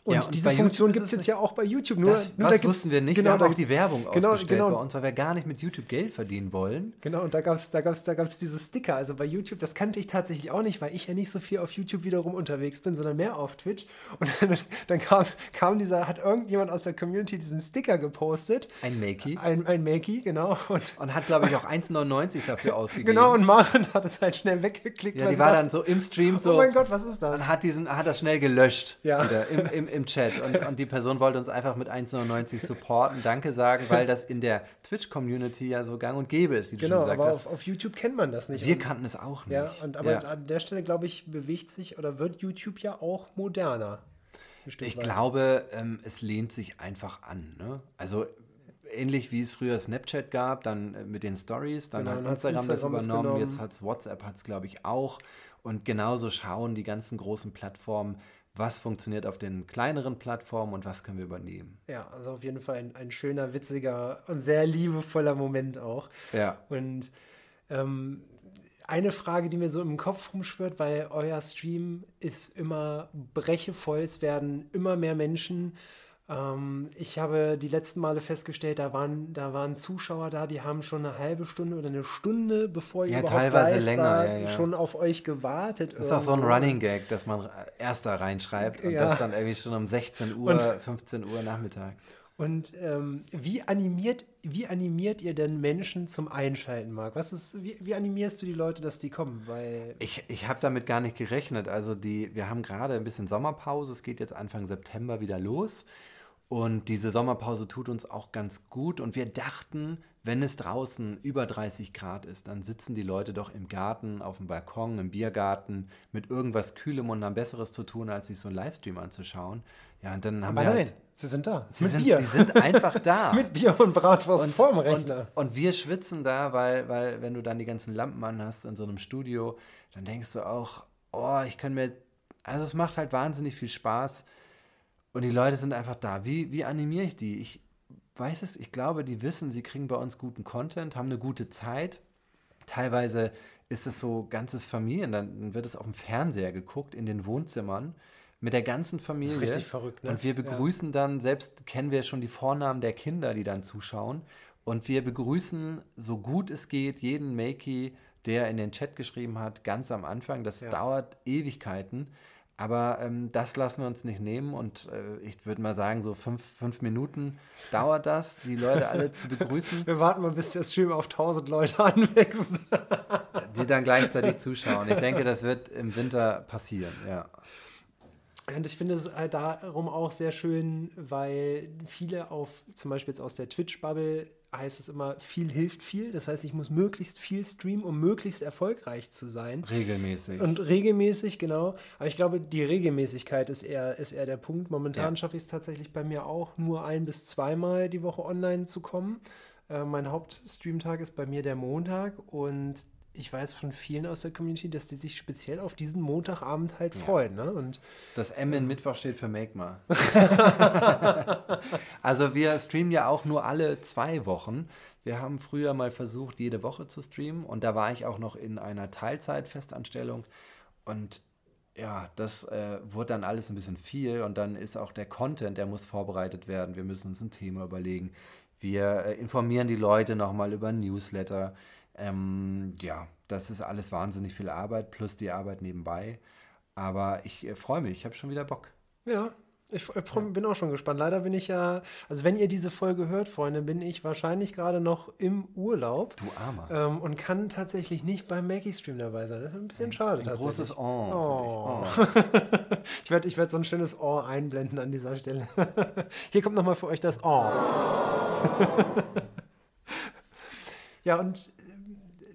[0.04, 2.00] und, ja, und diese Funktion gibt es jetzt ja auch bei YouTube.
[2.00, 3.16] Nur, das, nur das wussten wir nicht.
[3.16, 5.46] Genau, wir haben auch die Werbung genau, ausgestellt genau, bei uns, weil wir gar nicht
[5.46, 6.94] mit YouTube Geld verdienen wollen.
[7.02, 8.96] Genau, und da gab es da gab's, da gab's diese Sticker.
[8.96, 11.60] Also bei YouTube, das kannte ich tatsächlich auch nicht, weil ich ja nicht so viel
[11.60, 13.86] auf YouTube wiederum unterwegs bin, sondern mehr auf Twitch.
[14.20, 18.70] Und dann, dann kam, kam dieser, hat irgendjemand aus der Community diesen Sticker gepostet.
[18.82, 19.38] Ein Makey.
[19.38, 20.58] Ein, ein Makey, genau.
[20.70, 23.08] Und, und hat, glaube ich, auch 1,99 dafür ausgegeben.
[23.08, 25.18] Genau, und Maren hat es halt schnell weggeklickt.
[25.18, 26.54] Ja, die war dann so im Stream so.
[26.54, 27.36] Oh mein Gott, was ist das?
[27.36, 29.24] Und hat, diesen, hat das schnell gelöscht ja.
[29.24, 30.42] wieder im, im, im Chat.
[30.42, 34.42] Und, und die Person wollte uns einfach mit 1,99 supporten, Danke sagen, weil das in
[34.42, 37.48] der Twitch-Community ja so gang und gäbe ist, wie du genau, schon gesagt aber hast.
[37.48, 38.66] Auf, auf YouTube kennt man das nicht.
[38.66, 39.56] Wir und, kannten es auch nicht.
[39.56, 40.20] Ja, und, aber ja.
[40.20, 44.00] an der Stelle, glaube ich, bewegt sich oder wird YouTube ja auch moderner.
[44.66, 45.04] Ich weit.
[45.04, 47.56] glaube, ähm, es lehnt sich einfach an.
[47.58, 47.80] Ne?
[47.98, 48.28] Also
[48.92, 52.70] ähnlich wie es früher Snapchat gab, dann äh, mit den Stories, dann genau, hat Instagram,
[52.70, 55.20] Instagram das übernommen, jetzt hat es WhatsApp, hat es glaube ich auch.
[55.64, 58.18] Und genauso schauen die ganzen großen Plattformen,
[58.54, 61.80] was funktioniert auf den kleineren Plattformen und was können wir übernehmen.
[61.88, 66.10] Ja, also auf jeden Fall ein, ein schöner, witziger und sehr liebevoller Moment auch.
[66.34, 66.58] Ja.
[66.70, 67.12] Und
[67.70, 68.24] ähm,
[68.88, 74.22] eine Frage, die mir so im Kopf rumschwirrt, weil euer Stream ist immer brechevoll, es
[74.22, 75.78] werden immer mehr Menschen
[76.96, 81.06] ich habe die letzten Male festgestellt, da waren, da waren Zuschauer da, die haben schon
[81.06, 84.38] eine halbe Stunde oder eine Stunde, bevor ihr ja, überhaupt teilweise live länger, war, ja,
[84.38, 84.48] ja.
[84.48, 85.94] schon auf euch gewartet.
[85.98, 89.34] Das ist auch so ein Running Gag, dass man erst da reinschreibt und das dann
[89.34, 92.08] irgendwie schon um 16 Uhr, und, 15 Uhr nachmittags.
[92.38, 97.16] Und ähm, wie, animiert, wie animiert ihr denn Menschen zum Einschalten, Marc?
[97.16, 99.44] Was ist, wie, wie animierst du die Leute, dass die kommen?
[99.46, 101.68] Weil ich ich habe damit gar nicht gerechnet.
[101.68, 103.92] Also die, wir haben gerade ein bisschen Sommerpause.
[103.92, 105.86] Es geht jetzt Anfang September wieder los.
[106.52, 109.00] Und diese Sommerpause tut uns auch ganz gut.
[109.00, 113.56] Und wir dachten, wenn es draußen über 30 Grad ist, dann sitzen die Leute doch
[113.56, 118.10] im Garten, auf dem Balkon, im Biergarten mit irgendwas Kühlem und haben Besseres zu tun,
[118.10, 119.64] als sich so einen Livestream anzuschauen.
[120.02, 120.74] Ja, und dann haben Aber wir.
[120.74, 121.68] Nein, halt, sie sind da.
[121.72, 122.18] Sie mit sind, Bier.
[122.18, 123.32] Sie sind einfach da.
[123.34, 125.30] mit Bier und Bratwurst und, vorm Rechner.
[125.36, 128.66] Und, und, wir schwitzen da, weil, weil, wenn du dann die ganzen Lampen an hast
[128.66, 129.58] in so einem Studio,
[129.94, 130.84] dann denkst du auch,
[131.14, 131.94] oh, ich kann mir.
[132.44, 134.26] Also, es macht halt wahnsinnig viel Spaß
[135.14, 136.26] und die Leute sind einfach da.
[136.26, 137.40] Wie, wie animiere ich die?
[137.40, 137.62] Ich
[138.16, 141.50] weiß es, ich glaube, die wissen, sie kriegen bei uns guten Content, haben eine gute
[141.50, 142.00] Zeit.
[142.66, 143.32] Teilweise
[143.70, 147.96] ist es so ganzes Familien, dann wird es auf dem Fernseher geguckt, in den Wohnzimmern
[148.42, 149.36] mit der ganzen Familie.
[149.36, 150.10] Das ist richtig verrückt, ne?
[150.10, 150.92] Und wir begrüßen ja.
[150.92, 154.24] dann, selbst kennen wir schon die Vornamen der Kinder, die dann zuschauen.
[154.64, 157.96] Und wir begrüßen, so gut es geht, jeden Makey,
[158.26, 160.44] der in den Chat geschrieben hat, ganz am Anfang.
[160.44, 160.70] Das ja.
[160.70, 162.08] dauert Ewigkeiten.
[162.62, 166.14] Aber ähm, das lassen wir uns nicht nehmen und äh, ich würde mal sagen, so
[166.14, 167.40] fünf, fünf Minuten
[167.72, 169.84] dauert das, die Leute alle zu begrüßen.
[169.88, 172.60] Wir warten mal, bis der Stream auf 1000 Leute anwächst.
[173.58, 174.88] die dann gleichzeitig zuschauen.
[174.90, 177.26] Ich denke, das wird im Winter passieren, ja.
[178.56, 183.22] Und ich finde es halt darum auch sehr schön, weil viele auf, zum Beispiel jetzt
[183.22, 186.12] aus der Twitch-Bubble, heißt es immer, viel hilft viel.
[186.12, 189.64] Das heißt, ich muss möglichst viel streamen, um möglichst erfolgreich zu sein.
[189.64, 190.42] Regelmäßig.
[190.42, 191.76] Und regelmäßig, genau.
[192.00, 194.70] Aber ich glaube, die Regelmäßigkeit ist eher, ist eher der Punkt.
[194.70, 195.16] Momentan ja.
[195.16, 198.82] schaffe ich es tatsächlich bei mir auch, nur ein bis zweimal die Woche online zu
[198.82, 199.22] kommen.
[199.70, 204.32] Äh, mein Hauptstreamtag ist bei mir der Montag und ich weiß von vielen aus der
[204.32, 207.36] Community, dass die sich speziell auf diesen Montagabend halt freuen.
[207.36, 207.52] Ne?
[207.52, 207.82] Und
[208.16, 209.80] Das M in Mittwoch steht für Make Ma.
[212.02, 214.70] also wir streamen ja auch nur alle zwei Wochen.
[215.04, 218.36] Wir haben früher mal versucht, jede Woche zu streamen und da war ich auch noch
[218.36, 220.26] in einer Teilzeitfestanstellung
[220.86, 221.22] und
[221.76, 225.58] ja, das äh, wurde dann alles ein bisschen viel und dann ist auch der Content,
[225.58, 226.76] der muss vorbereitet werden.
[226.76, 228.12] Wir müssen uns ein Thema überlegen.
[228.60, 231.56] Wir äh, informieren die Leute nochmal über Newsletter.
[231.96, 236.20] Ähm, ja, das ist alles wahnsinnig viel Arbeit plus die Arbeit nebenbei.
[236.76, 238.70] Aber ich äh, freue mich, ich habe schon wieder Bock.
[239.06, 239.32] ja,
[239.74, 240.02] ich freu-
[240.32, 241.00] bin auch schon gespannt.
[241.00, 244.82] Leider bin ich ja, also wenn ihr diese Folge hört, Freunde, bin ich wahrscheinlich gerade
[244.82, 246.18] noch im Urlaub.
[246.18, 246.68] Du Armer.
[246.70, 249.42] Ähm, und kann tatsächlich nicht beim Maggie-Stream dabei sein.
[249.44, 251.12] Das ist ein bisschen schade Ein großes Oh.
[251.14, 251.86] Oh.
[253.06, 255.48] Ich werde ich werd so ein schönes Oh einblenden an dieser Stelle.
[256.34, 257.46] Hier kommt nochmal für euch das Oh.
[261.04, 261.52] ja, und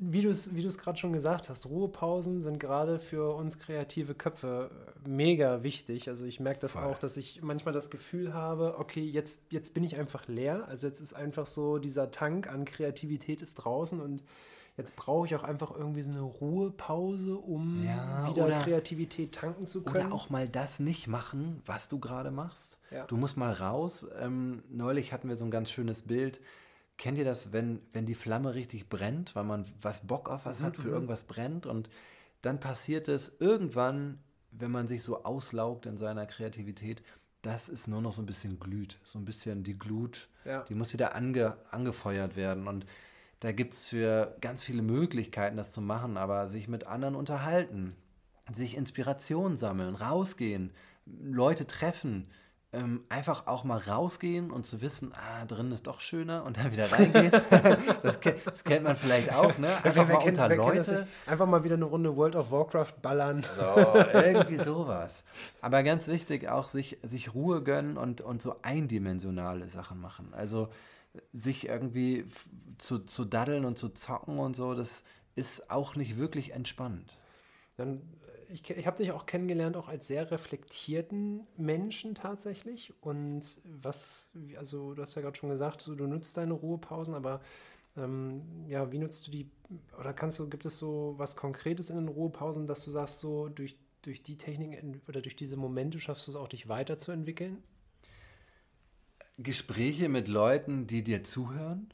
[0.00, 4.14] wie du es wie du's gerade schon gesagt hast, Ruhepausen sind gerade für uns kreative
[4.14, 4.70] Köpfe
[5.04, 6.08] äh, mega wichtig.
[6.08, 6.84] Also ich merke das Voll.
[6.84, 10.66] auch, dass ich manchmal das Gefühl habe, okay, jetzt, jetzt bin ich einfach leer.
[10.68, 14.22] Also jetzt ist einfach so, dieser Tank an Kreativität ist draußen und
[14.76, 19.66] jetzt brauche ich auch einfach irgendwie so eine Ruhepause, um Ja, wieder oder- Kreativität tanken
[19.66, 20.06] zu können.
[20.08, 22.78] Oder auch mal das nicht machen, was du gerade machst.
[22.90, 23.04] Ja.
[23.06, 24.06] Du musst mal raus.
[24.20, 26.40] Ähm, neulich hatten wir so ein ganz schönes Bild.
[26.98, 30.62] Kennt ihr das, wenn, wenn die Flamme richtig brennt, weil man was Bock auf was
[30.62, 31.90] hat, für irgendwas brennt und
[32.42, 34.18] dann passiert es irgendwann,
[34.50, 37.02] wenn man sich so auslaugt in seiner Kreativität,
[37.42, 38.98] dass es nur noch so ein bisschen glüht.
[39.04, 40.62] So ein bisschen die Glut, Ja.
[40.64, 42.66] die muss wieder ange, angefeuert werden.
[42.66, 42.86] Und
[43.40, 47.94] da gibt es für ganz viele Möglichkeiten, das zu machen, aber sich mit anderen unterhalten,
[48.50, 50.72] sich Inspiration sammeln, rausgehen,
[51.04, 52.28] Leute treffen,
[52.72, 56.72] ähm, einfach auch mal rausgehen und zu wissen, ah, drin ist doch schöner und dann
[56.72, 57.30] wieder reingehen.
[58.02, 59.68] das, das kennt man vielleicht auch, ne?
[59.84, 61.06] Einfach mal kennt- unter wer kennt das Leute.
[61.26, 63.44] Einfach mal wieder eine Runde World of Warcraft ballern.
[63.56, 65.24] So, irgendwie sowas.
[65.60, 70.34] Aber ganz wichtig, auch sich, sich Ruhe gönnen und, und so eindimensionale Sachen machen.
[70.34, 70.68] Also
[71.32, 72.26] sich irgendwie
[72.78, 75.02] zu, zu daddeln und zu zocken und so, das
[75.34, 77.18] ist auch nicht wirklich entspannt.
[77.76, 78.02] Dann,
[78.48, 82.92] ich ich habe dich auch kennengelernt, auch als sehr reflektierten Menschen tatsächlich.
[83.00, 87.40] Und was, also du hast ja gerade schon gesagt, so, du nutzt deine Ruhepausen, aber
[87.96, 89.50] ähm, ja, wie nutzt du die,
[89.98, 93.48] oder kannst du, gibt es so was Konkretes in den Ruhepausen, dass du sagst, so
[93.48, 97.62] durch, durch die Techniken oder durch diese Momente schaffst du es auch, dich weiterzuentwickeln?
[99.38, 101.92] Gespräche mit Leuten, die dir zuhören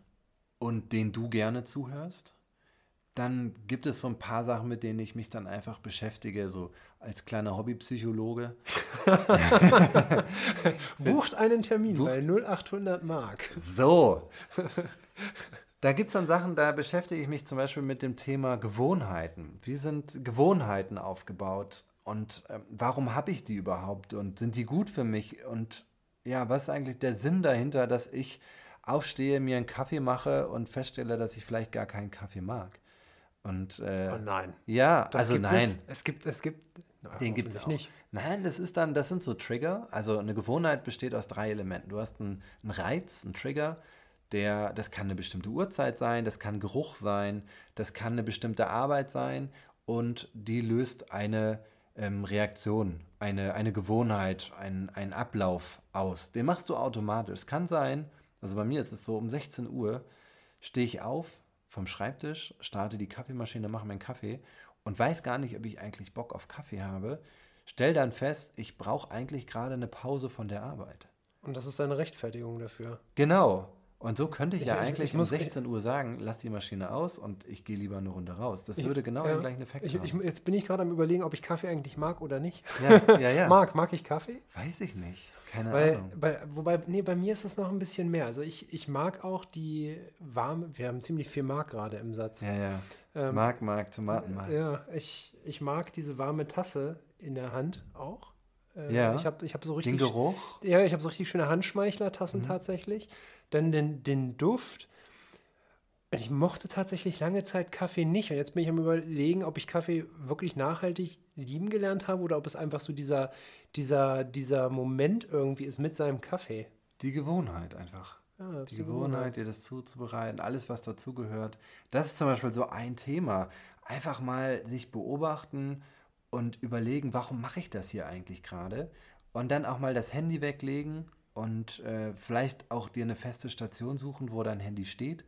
[0.58, 2.36] und denen du gerne zuhörst.
[3.14, 6.70] Dann gibt es so ein paar Sachen, mit denen ich mich dann einfach beschäftige, so
[6.98, 8.56] als kleiner Hobbypsychologe.
[10.98, 13.50] Bucht einen Termin Bucht- bei 0800 Mark.
[13.58, 14.30] So.
[15.80, 19.58] Da gibt es dann Sachen, da beschäftige ich mich zum Beispiel mit dem Thema Gewohnheiten.
[19.62, 24.88] Wie sind Gewohnheiten aufgebaut und ähm, warum habe ich die überhaupt und sind die gut
[24.88, 25.44] für mich?
[25.44, 25.84] Und
[26.24, 28.40] ja, was ist eigentlich der Sinn dahinter, dass ich
[28.82, 32.78] aufstehe, mir einen Kaffee mache und feststelle, dass ich vielleicht gar keinen Kaffee mag?
[33.42, 34.54] Und äh, Oh nein.
[34.66, 35.78] ja, Das also gibt nein.
[35.86, 37.90] Es, es gibt, es gibt, na, Den gibt es nicht.
[38.12, 39.88] Nein, das ist dann, das sind so Trigger.
[39.90, 41.88] Also eine Gewohnheit besteht aus drei Elementen.
[41.88, 43.78] Du hast einen, einen Reiz, einen Trigger,
[44.32, 47.42] der, das kann eine bestimmte Uhrzeit sein, das kann Geruch sein,
[47.74, 49.50] das kann eine bestimmte Arbeit sein
[49.84, 51.58] und die löst eine
[51.96, 56.32] ähm, Reaktion, eine, eine Gewohnheit, einen, einen Ablauf aus.
[56.32, 57.40] Den machst du automatisch.
[57.40, 58.08] Es kann sein,
[58.40, 60.04] also bei mir ist es so, um 16 Uhr
[60.60, 61.41] stehe ich auf
[61.72, 64.40] vom Schreibtisch, starte die Kaffeemaschine, mache meinen Kaffee
[64.84, 67.22] und weiß gar nicht, ob ich eigentlich Bock auf Kaffee habe.
[67.64, 71.08] Stell dann fest, ich brauche eigentlich gerade eine Pause von der Arbeit.
[71.40, 73.00] Und das ist deine Rechtfertigung dafür.
[73.14, 73.72] Genau.
[74.02, 76.50] Und so könnte ich ja ich- eigentlich ich um muss- 16 Uhr sagen, lass die
[76.50, 78.64] Maschine aus und ich gehe lieber eine Runde raus.
[78.64, 79.32] Das Ich- würde genau ja.
[79.34, 80.22] den gleichen Effekt Ich, haben.
[80.22, 82.64] jetzt bin ich gerade am überlegen, ob ich Kaffee eigentlich mag oder nicht.
[82.82, 83.48] ja, ja, ja.
[83.52, 84.42] Mag, mag ich Kaffee?
[84.54, 85.32] Weiß ich nicht.
[85.52, 86.12] Keine Weil, Ahnung.
[86.18, 88.26] bei, wobei, nee, bei mir ist es noch ein bisschen mehr.
[88.26, 92.40] Also ich, ich mag auch die warme, wir haben ziemlich viel Mark gerade im Satz.
[92.40, 92.82] Ja, ja.
[93.14, 94.50] Ähm, Mark, Mark, Tomaten, Mark.
[94.50, 98.32] Ja, ich, ich mag diese warme Tasse in der Hand auch.
[98.74, 99.14] Äh, Ja.
[99.14, 99.92] Ich habe ich hab so richtig.
[99.92, 100.58] Den Geruch?
[100.62, 102.44] Ja, ich habe so richtig schöne Handschmeichler-Tassen Mhm.
[102.46, 103.10] tatsächlich.
[103.54, 104.88] Dann den, den Duft.
[106.10, 108.30] Und Ich mochte tatsächlich lange Zeit Kaffee nicht.
[108.30, 112.36] Und jetzt bin ich am überlegen, ob ich Kaffee wirklich nachhaltig lieben gelernt habe oder
[112.36, 113.32] ob es einfach so dieser,
[113.76, 116.66] dieser, dieser Moment irgendwie ist mit seinem Kaffee.
[117.00, 118.20] Die Gewohnheit einfach.
[118.38, 121.58] Ja, Die Gewohnheit, dir das zuzubereiten, alles, was dazugehört.
[121.90, 123.48] Das ist zum Beispiel so ein Thema.
[123.84, 125.82] Einfach mal sich beobachten
[126.30, 128.90] und überlegen, warum mache ich das hier eigentlich gerade?
[129.32, 133.96] Und dann auch mal das Handy weglegen und äh, vielleicht auch dir eine feste Station
[133.96, 135.24] suchen, wo dein Handy steht.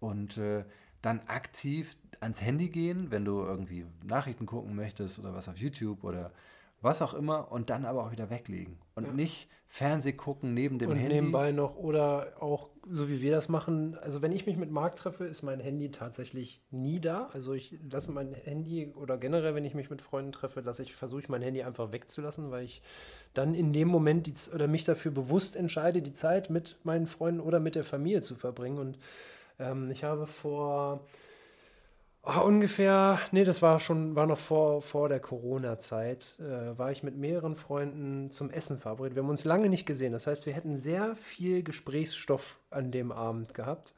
[0.00, 0.64] Und äh,
[1.00, 6.02] dann aktiv ans Handy gehen, wenn du irgendwie Nachrichten gucken möchtest oder was auf YouTube
[6.02, 6.32] oder
[6.80, 9.12] was auch immer und dann aber auch wieder weglegen und Ja.
[9.12, 11.16] nicht Fernseh gucken neben dem und Handy.
[11.16, 13.98] nebenbei noch oder auch so wie wir das machen.
[14.02, 17.28] Also wenn ich mich mit Marc treffe, ist mein Handy tatsächlich nie da.
[17.32, 20.94] Also ich lasse mein Handy oder generell, wenn ich mich mit Freunden treffe, lasse ich
[20.94, 22.82] versuche ich mein Handy einfach wegzulassen, weil ich
[23.32, 27.40] dann in dem Moment die, oder mich dafür bewusst entscheide, die Zeit mit meinen Freunden
[27.40, 28.78] oder mit der Familie zu verbringen.
[28.78, 28.98] Und
[29.58, 31.04] ähm, ich habe vor
[32.26, 37.02] Ah, ungefähr, nee, das war schon, war noch vor, vor der Corona-Zeit, äh, war ich
[37.02, 39.14] mit mehreren Freunden zum Essen verabredet.
[39.14, 40.12] Wir haben uns lange nicht gesehen.
[40.12, 43.94] Das heißt, wir hätten sehr viel Gesprächsstoff an dem Abend gehabt.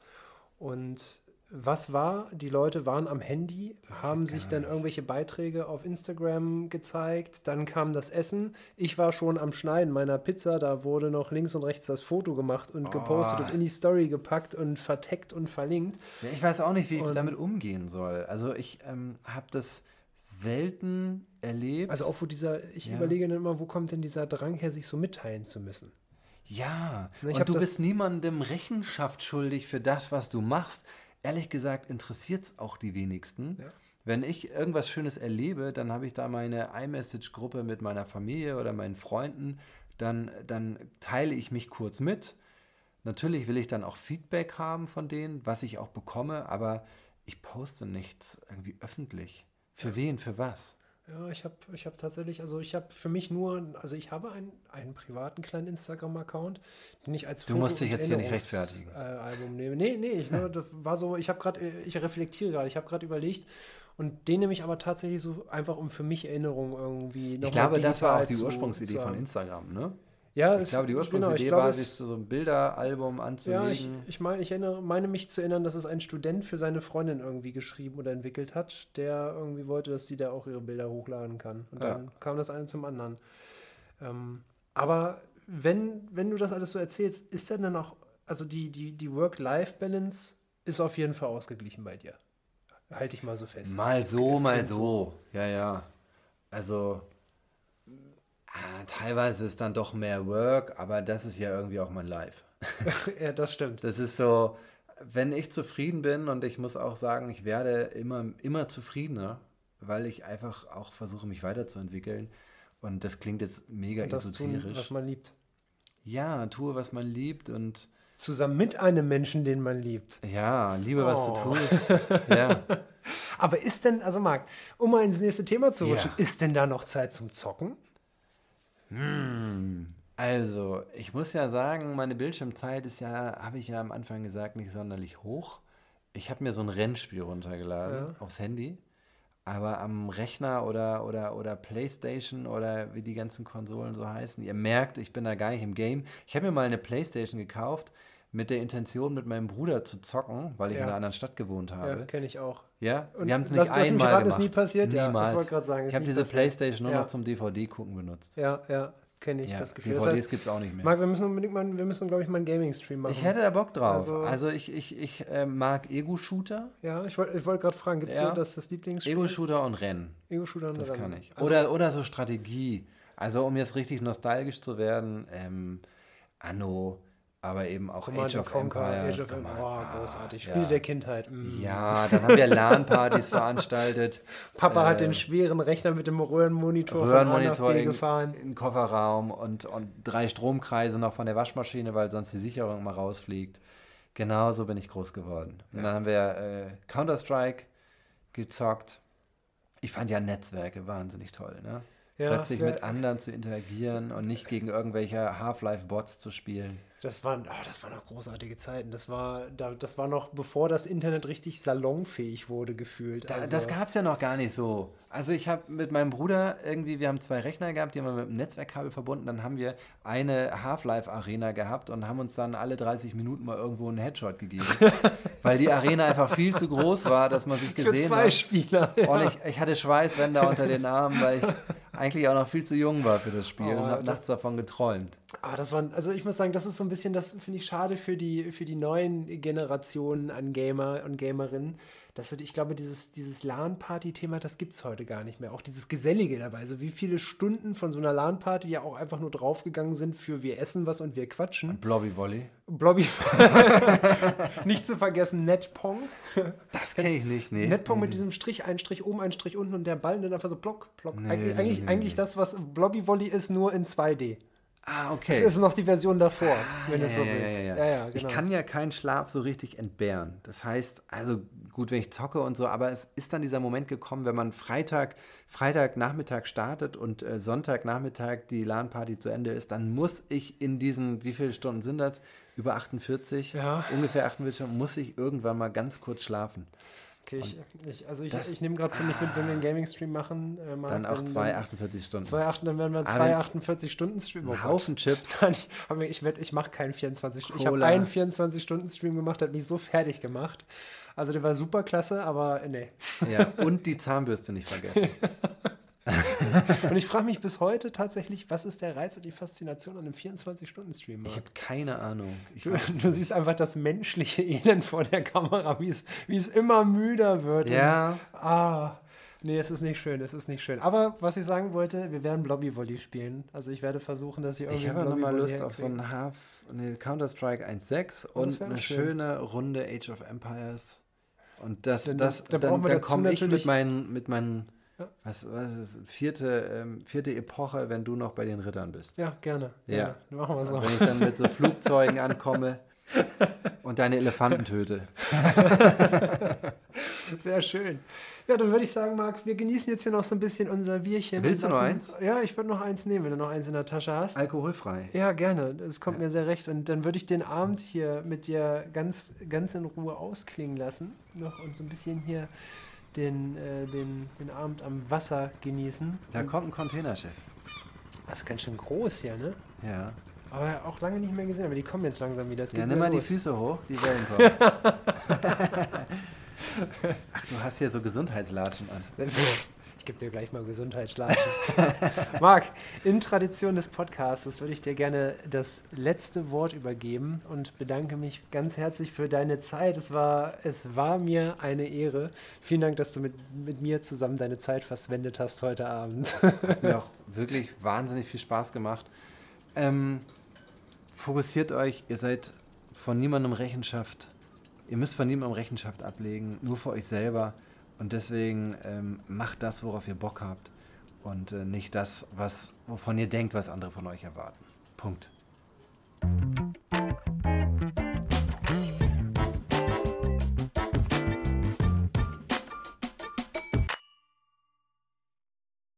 [0.59, 2.27] Und was war?
[2.33, 7.47] Die Leute waren am Handy, haben sich dann irgendwelche Beiträge auf Instagram gezeigt.
[7.47, 8.53] Dann kam das Essen.
[8.75, 10.59] Ich war schon am Schneiden meiner Pizza.
[10.59, 13.43] Da wurde noch links und rechts das Foto gemacht und gepostet Oh.
[13.45, 15.97] und in die Story gepackt und verteckt und verlinkt.
[16.21, 18.25] Ja, ich weiß auch nicht, wie ich Und- damit umgehen soll.
[18.25, 19.83] Also ich ähm, habe das
[20.41, 21.89] selten erlebt.
[21.91, 22.97] Also auch wo dieser, ich Ja.
[22.97, 25.91] überlege dann immer, wo kommt denn dieser Drang her, sich so mitteilen zu müssen?
[26.43, 30.85] Ja, Na, ich und du das- bist niemandem Rechenschaft schuldig für das, was du machst.
[31.23, 33.57] Ehrlich gesagt interessiert es auch die wenigsten.
[33.59, 33.73] Ja.
[34.05, 38.71] Wenn ich irgendwas Schönes erlebe, dann habe ich da meine iMessage-Gruppe mit meiner Familie oder
[38.71, 39.59] meinen Freunden.
[39.97, 42.37] Dann, dann teile ich mich kurz mit.
[43.03, 46.85] Natürlich will ich dann auch Feedback haben von denen, was ich auch bekomme, aber
[47.25, 49.45] ich poste nichts irgendwie öffentlich.
[49.73, 50.76] Für wen, für was?
[51.07, 54.31] Ja, ich habe ich hab tatsächlich, also ich habe für mich nur, also ich habe
[54.31, 56.59] einen, einen privaten kleinen Instagram-Account,
[57.05, 58.89] den ich als Du musst dich jetzt hier nicht rechtfertigen.
[58.89, 59.77] Äh, Album nehme.
[59.77, 63.05] Nee, nee, ich, das war so, ich habe gerade, ich reflektiere gerade, ich habe gerade
[63.05, 63.47] überlegt
[63.97, 67.53] und den nehme ich aber tatsächlich so einfach, um für mich Erinnerungen irgendwie noch Ich
[67.53, 69.15] glaube, das war auch die Ursprungsidee zu von.
[69.15, 69.93] Instagram, ne?
[70.37, 73.23] Ja, Ich es- glaube, die genau, Ursprungsidee ich glaube, war, sich so ein Bilderalbum Ja,
[73.23, 73.71] anzulegen.
[74.03, 76.81] ich, ich meine, ich erinnere, meine mich zu erinnern, dass es ein Student für seine
[76.81, 80.91] Freundin irgendwie geschrieben oder entwickelt hat, der irgendwie wollte, dass sie da auch ihre Bilder
[80.91, 81.65] hochladen kann.
[81.71, 81.95] Und Ja.
[81.95, 83.17] dann kam das eine zum anderen.
[83.99, 84.43] Ähm,
[84.75, 87.95] aber wenn, wenn du das alles so erzählst, ist denn dann auch,
[88.27, 90.35] also die, die, die Work-Life-Balance
[90.65, 92.13] ist auf jeden Fall ausgeglichen bei dir.
[92.91, 93.75] Halte ich mal so fest.
[93.75, 95.13] Mal so, mal klingt so.
[95.33, 95.83] Ja, ja.
[96.51, 97.01] Also
[98.57, 102.43] ah, teilweise ist dann doch mehr Work, aber das ist ja irgendwie auch mein Life.
[103.21, 103.83] ja, das stimmt.
[103.83, 104.57] Das ist so,
[105.01, 109.39] wenn ich zufrieden bin und ich muss auch sagen, ich werde immer, immer zufriedener,
[109.79, 112.29] weil ich einfach auch versuche, mich weiterzuentwickeln.
[112.81, 114.77] Und das klingt jetzt mega Und das tun, esoterisch.
[114.77, 115.33] was man liebt.
[116.03, 120.19] ja, tue, was man liebt und Zusammen mit einem Menschen, den man liebt.
[120.25, 121.33] ja, liebe, was Oh.
[121.35, 121.89] du tust.
[122.29, 122.61] Ja.
[123.37, 124.47] Aber ist denn, also Marc,
[124.79, 125.93] um mal ins nächste Thema zu Ja.
[125.93, 127.77] rutschen, ist denn da noch Zeit zum Zocken?
[130.15, 134.55] Also, ich muss ja sagen, meine Bildschirmzeit ist ja, habe ich ja am Anfang gesagt,
[134.55, 135.59] nicht sonderlich hoch.
[136.13, 138.15] Ich habe mir so ein Rennspiel runtergeladen Ja.
[138.19, 138.77] aufs Handy,
[139.45, 144.55] aber am Rechner oder, oder, oder Playstation oder wie die ganzen Konsolen so heißen, ihr
[144.55, 146.05] merkt, ich bin da gar nicht im Game.
[146.25, 147.91] Ich habe mir mal eine Playstation gekauft
[148.37, 150.83] mit der Intention, mit meinem Bruder zu zocken, weil ich Ja.
[150.83, 152.05] in einer anderen Stadt gewohnt Ja, habe.
[152.05, 152.63] kenne ich auch.
[152.79, 154.49] Ja, Und wir haben es lass- nicht lass mich einmal raten, ist gemacht.
[154.51, 154.93] nie passiert?
[154.93, 155.47] Ja, ich Niemals.
[155.49, 156.33] sagen, ist ich habe diese passiert.
[156.33, 156.99] Playstation nur Ja.
[157.01, 158.37] noch zum DVD gucken benutzt.
[158.37, 159.93] Ja, ja, kenne ich Ja, das Gefühl.
[159.93, 160.85] DVDs Das heißt, gibt es auch nicht mehr.
[160.85, 163.11] Marc, wir müssen unbedingt mal, wir müssen, glaube ich, mal einen Gaming-Stream machen.
[163.13, 163.95] Ich hätte da Bock drauf.
[163.95, 166.69] Also- Also, ich, ich, ich äh, mag Ego-Shooter.
[166.83, 168.31] ja, ich wollte ich wollt gerade fragen, gibt es Ja.
[168.35, 169.13] das, das Lieblingsspiel?
[169.13, 170.13] Ego-Shooter und Rennen.
[170.29, 171.01] Ego-Shooter und Das Rennen.
[171.01, 171.31] kann ich.
[171.35, 172.85] Also, Oder, oder so Strategie.
[173.15, 175.79] Also um jetzt richtig nostalgisch zu werden, ähm,
[176.37, 176.99] Anno,
[177.41, 179.15] aber eben auch Command Age of Conquer, Empires.
[179.15, 179.59] Age of Empires.
[179.61, 180.45] Oh, großartig.
[180.45, 180.51] ja.
[180.51, 181.29] Spiele der Kindheit.
[181.31, 181.61] Mm.
[181.61, 184.21] Ja, dann haben wir LAN-Partys veranstaltet.
[184.57, 188.33] Papa hat Äh, den schweren Rechner mit dem Röhrenmonitor Röhrenmonitor in, gefahren.
[188.33, 192.83] in den Kofferraum und, und drei Stromkreise noch von der Waschmaschine, weil sonst die Sicherung
[192.83, 193.61] mal rausfliegt.
[194.15, 195.61] Genauso bin ich groß geworden.
[195.71, 197.65] Und dann haben wir äh, Counter-Strike
[198.33, 198.99] gezockt.
[199.81, 201.81] Ich fand ja Netzwerke wahnsinnig toll, ne?
[202.17, 206.79] Ja, Plötzlich mit anderen zu interagieren und nicht gegen irgendwelche Half-Life-Bots zu spielen.
[207.03, 208.89] Das waren, oh, das waren noch großartige Zeiten.
[208.89, 213.29] Das war, da, das war noch bevor das Internet richtig salonfähig wurde, gefühlt.
[213.29, 214.93] Da, Also- Das gab es ja noch gar nicht so.
[215.09, 218.13] Also ich habe mit meinem Bruder irgendwie, wir haben zwei Rechner gehabt, die haben wir
[218.13, 219.25] mit einem Netzwerkkabel verbunden.
[219.27, 223.87] Dann haben wir eine Half-Life-Arena gehabt und haben uns dann alle 30 Minuten mal irgendwo
[223.89, 224.65] einen Headshot gegeben.
[225.43, 228.33] weil die Arena einfach viel zu groß war, dass man sich für gesehen zwei hat.
[228.33, 228.93] Spieler.
[229.07, 231.43] Und ich, ich hatte Schweißränder unter den Armen, weil ich
[231.97, 234.55] eigentlich auch noch viel zu jung war für das Spiel Oh, und habe nachts davon
[234.57, 235.17] geträumt.
[235.41, 237.65] Ah, das waren, also ich muss sagen, das ist so ein bisschen, das finde ich
[237.65, 241.75] schade für die, für die neuen Generationen an Gamer und Gamerinnen,
[242.17, 245.53] das wird, ich glaube, dieses, dieses LAN-Party-Thema, das gibt es heute gar nicht mehr.
[245.53, 246.57] Auch dieses Gesellige dabei.
[246.57, 250.41] Also wie viele Stunden von so einer LAN-Party ja auch einfach nur draufgegangen sind für
[250.41, 251.77] wir essen was und wir quatschen.
[251.77, 252.49] Blobby Volley.
[252.65, 253.07] Blobby.
[254.65, 255.99] nicht zu vergessen, Netpong.
[256.71, 257.67] Das kenne ich nicht, nee.
[257.67, 260.49] Netpong mit diesem Strich, ein Strich oben, ein Strich unten und der Ball dann einfach
[260.49, 261.19] so block, block.
[261.19, 264.37] Nee, eigentlich nee, eigentlich, nee, das, was Blobby Volley ist, nur in 2D.
[264.89, 265.43] Ah, Das okay.
[265.43, 266.55] ist noch die Version davor,
[266.87, 267.65] wenn du ja, so ja, willst.
[267.65, 268.33] Ja, ja, Ich genau.
[268.33, 270.39] kann ja keinen Schlaf so richtig entbehren.
[270.43, 271.41] Das heißt, also
[271.73, 274.53] gut, wenn ich zocke und so, aber es ist dann dieser Moment gekommen, wenn man
[274.53, 275.17] Freitag,
[275.47, 281.21] Freitagnachmittag startet und äh, Sonntagnachmittag die LAN-Party zu Ende ist, dann muss ich in diesen,
[281.25, 282.21] wie viele Stunden sind das?
[282.55, 283.53] Über 48?
[283.53, 283.83] Ja.
[283.91, 286.65] Ungefähr 48 Stunden, muss ich irgendwann mal ganz kurz schlafen.
[287.29, 290.13] Okay, ich, ich, also ich, ich nehme gerade für mich mit, wenn wir einen Gaming-Stream
[290.13, 290.57] machen.
[290.59, 292.25] Äh, Marc, Dann auch dann- zwei dann 48 Stunden.
[292.25, 294.49] Zwei, acht, dann werden wir Aber zwei wenn- 48-Stunden-Stream.
[294.49, 295.41] Ein Haufen Chips.
[295.51, 295.67] Ich,
[296.09, 297.61] ich, werd- ich mache keinen 24 Stunden.
[297.61, 300.63] Ich habe einen 24-Stunden-Stream gemacht, hat mich so fertig gemacht.
[301.17, 302.87] Also der war super klasse, aber äh, nee.
[303.29, 305.09] Ja, und die Zahnbürste nicht vergessen.
[306.89, 310.05] Und ich frage mich bis heute tatsächlich, was ist der Reiz und die Faszination an
[310.05, 311.25] einem 24-Stunden-Stream?
[311.25, 312.33] Ich habe keine Ahnung.
[312.63, 316.85] Du, du siehst einfach das menschliche Elend vor der Kamera, wie es, wie es immer
[316.85, 317.69] müder wird.
[317.69, 318.11] Ja.
[318.33, 318.99] Und, ah,
[319.41, 320.79] nee, es ist nicht schön, es ist nicht schön.
[320.79, 323.43] Aber was ich sagen wollte, wir werden Blobby-Volley spielen.
[323.53, 326.35] Also ich werde versuchen, dass ich irgendwie Ich habe nochmal Lust auf so einen Half,
[326.71, 328.97] ne, Counter-Strike 1.6 Oh, das und eine schön.
[328.97, 330.99] schöne Runde Age of Empires.
[331.59, 334.69] Und das, Dann- das, dann dann, dann dazu komme ich natürlich- mit meinen, mit meinen
[334.99, 335.07] Ja.
[335.23, 339.15] was, was ist, vierte, ähm, vierte Epoche, wenn du noch bei den Rittern bist.
[339.17, 339.69] Ja, gerne.
[339.85, 339.95] Ja.
[339.95, 340.15] gerne.
[340.31, 340.81] Machen wir so.
[340.81, 342.79] Wenn ich dann mit so Flugzeugen ankomme
[343.83, 345.01] und deine Elefanten töte.
[347.39, 347.99] Sehr schön.
[348.47, 350.99] Ja, dann würde ich sagen, Marc, wir genießen jetzt hier noch so ein bisschen unser
[350.99, 351.43] Bierchen.
[351.43, 353.73] Willst du noch lassen- Ja, ich würde noch eins nehmen, wenn du noch eins in
[353.73, 354.37] der Tasche hast.
[354.37, 355.09] Alkoholfrei.
[355.13, 355.75] Ja, gerne.
[355.75, 356.67] Das kommt mir sehr recht.
[356.69, 361.13] Und dann würde ich den Abend hier mit dir ganz, ganz in Ruhe ausklingen lassen.
[361.33, 362.47] Noch und so ein bisschen hier
[363.17, 366.17] den, äh, den, den Abend am Wasser genießen.
[366.31, 367.31] Da kommt ein Containerschiff.
[368.27, 369.53] Das ist ganz schön groß hier, ne?
[369.81, 370.13] Ja.
[370.51, 371.65] Aber auch lange nicht mehr gesehen.
[371.65, 372.63] Aber die kommen jetzt langsam wieder.
[372.65, 373.27] Ja, nimm mal die los.
[373.27, 374.51] Füße hoch, die Wellen kommen.
[377.33, 379.03] Ach, du hast hier so Gesundheitslatschen an.
[380.07, 381.35] Ich gebe dir gleich mal Gesundheitsschlafen.
[382.39, 382.71] Marc,
[383.03, 388.41] in Tradition des Podcasts würde ich dir gerne das letzte Wort übergeben und bedanke mich
[388.49, 389.97] ganz herzlich für deine Zeit.
[389.97, 392.31] Es war, es war mir eine Ehre.
[392.61, 396.41] Vielen Dank, dass du mit, mit mir zusammen deine Zeit verschwendet hast heute Abend.
[396.41, 399.05] Hat mir auch wirklich wahnsinnig viel Spaß gemacht.
[399.75, 400.21] Ähm,
[401.17, 402.53] fokussiert euch, ihr seid
[402.93, 404.29] von niemandem Rechenschaft,
[404.87, 407.53] ihr müsst von niemandem Rechenschaft ablegen, nur für euch selber.
[407.99, 410.71] Und deswegen ähm, macht das, worauf ihr Bock habt.
[411.23, 414.63] Und äh, nicht das, was, wovon ihr denkt, was andere von euch erwarten.
[414.95, 415.29] Punkt.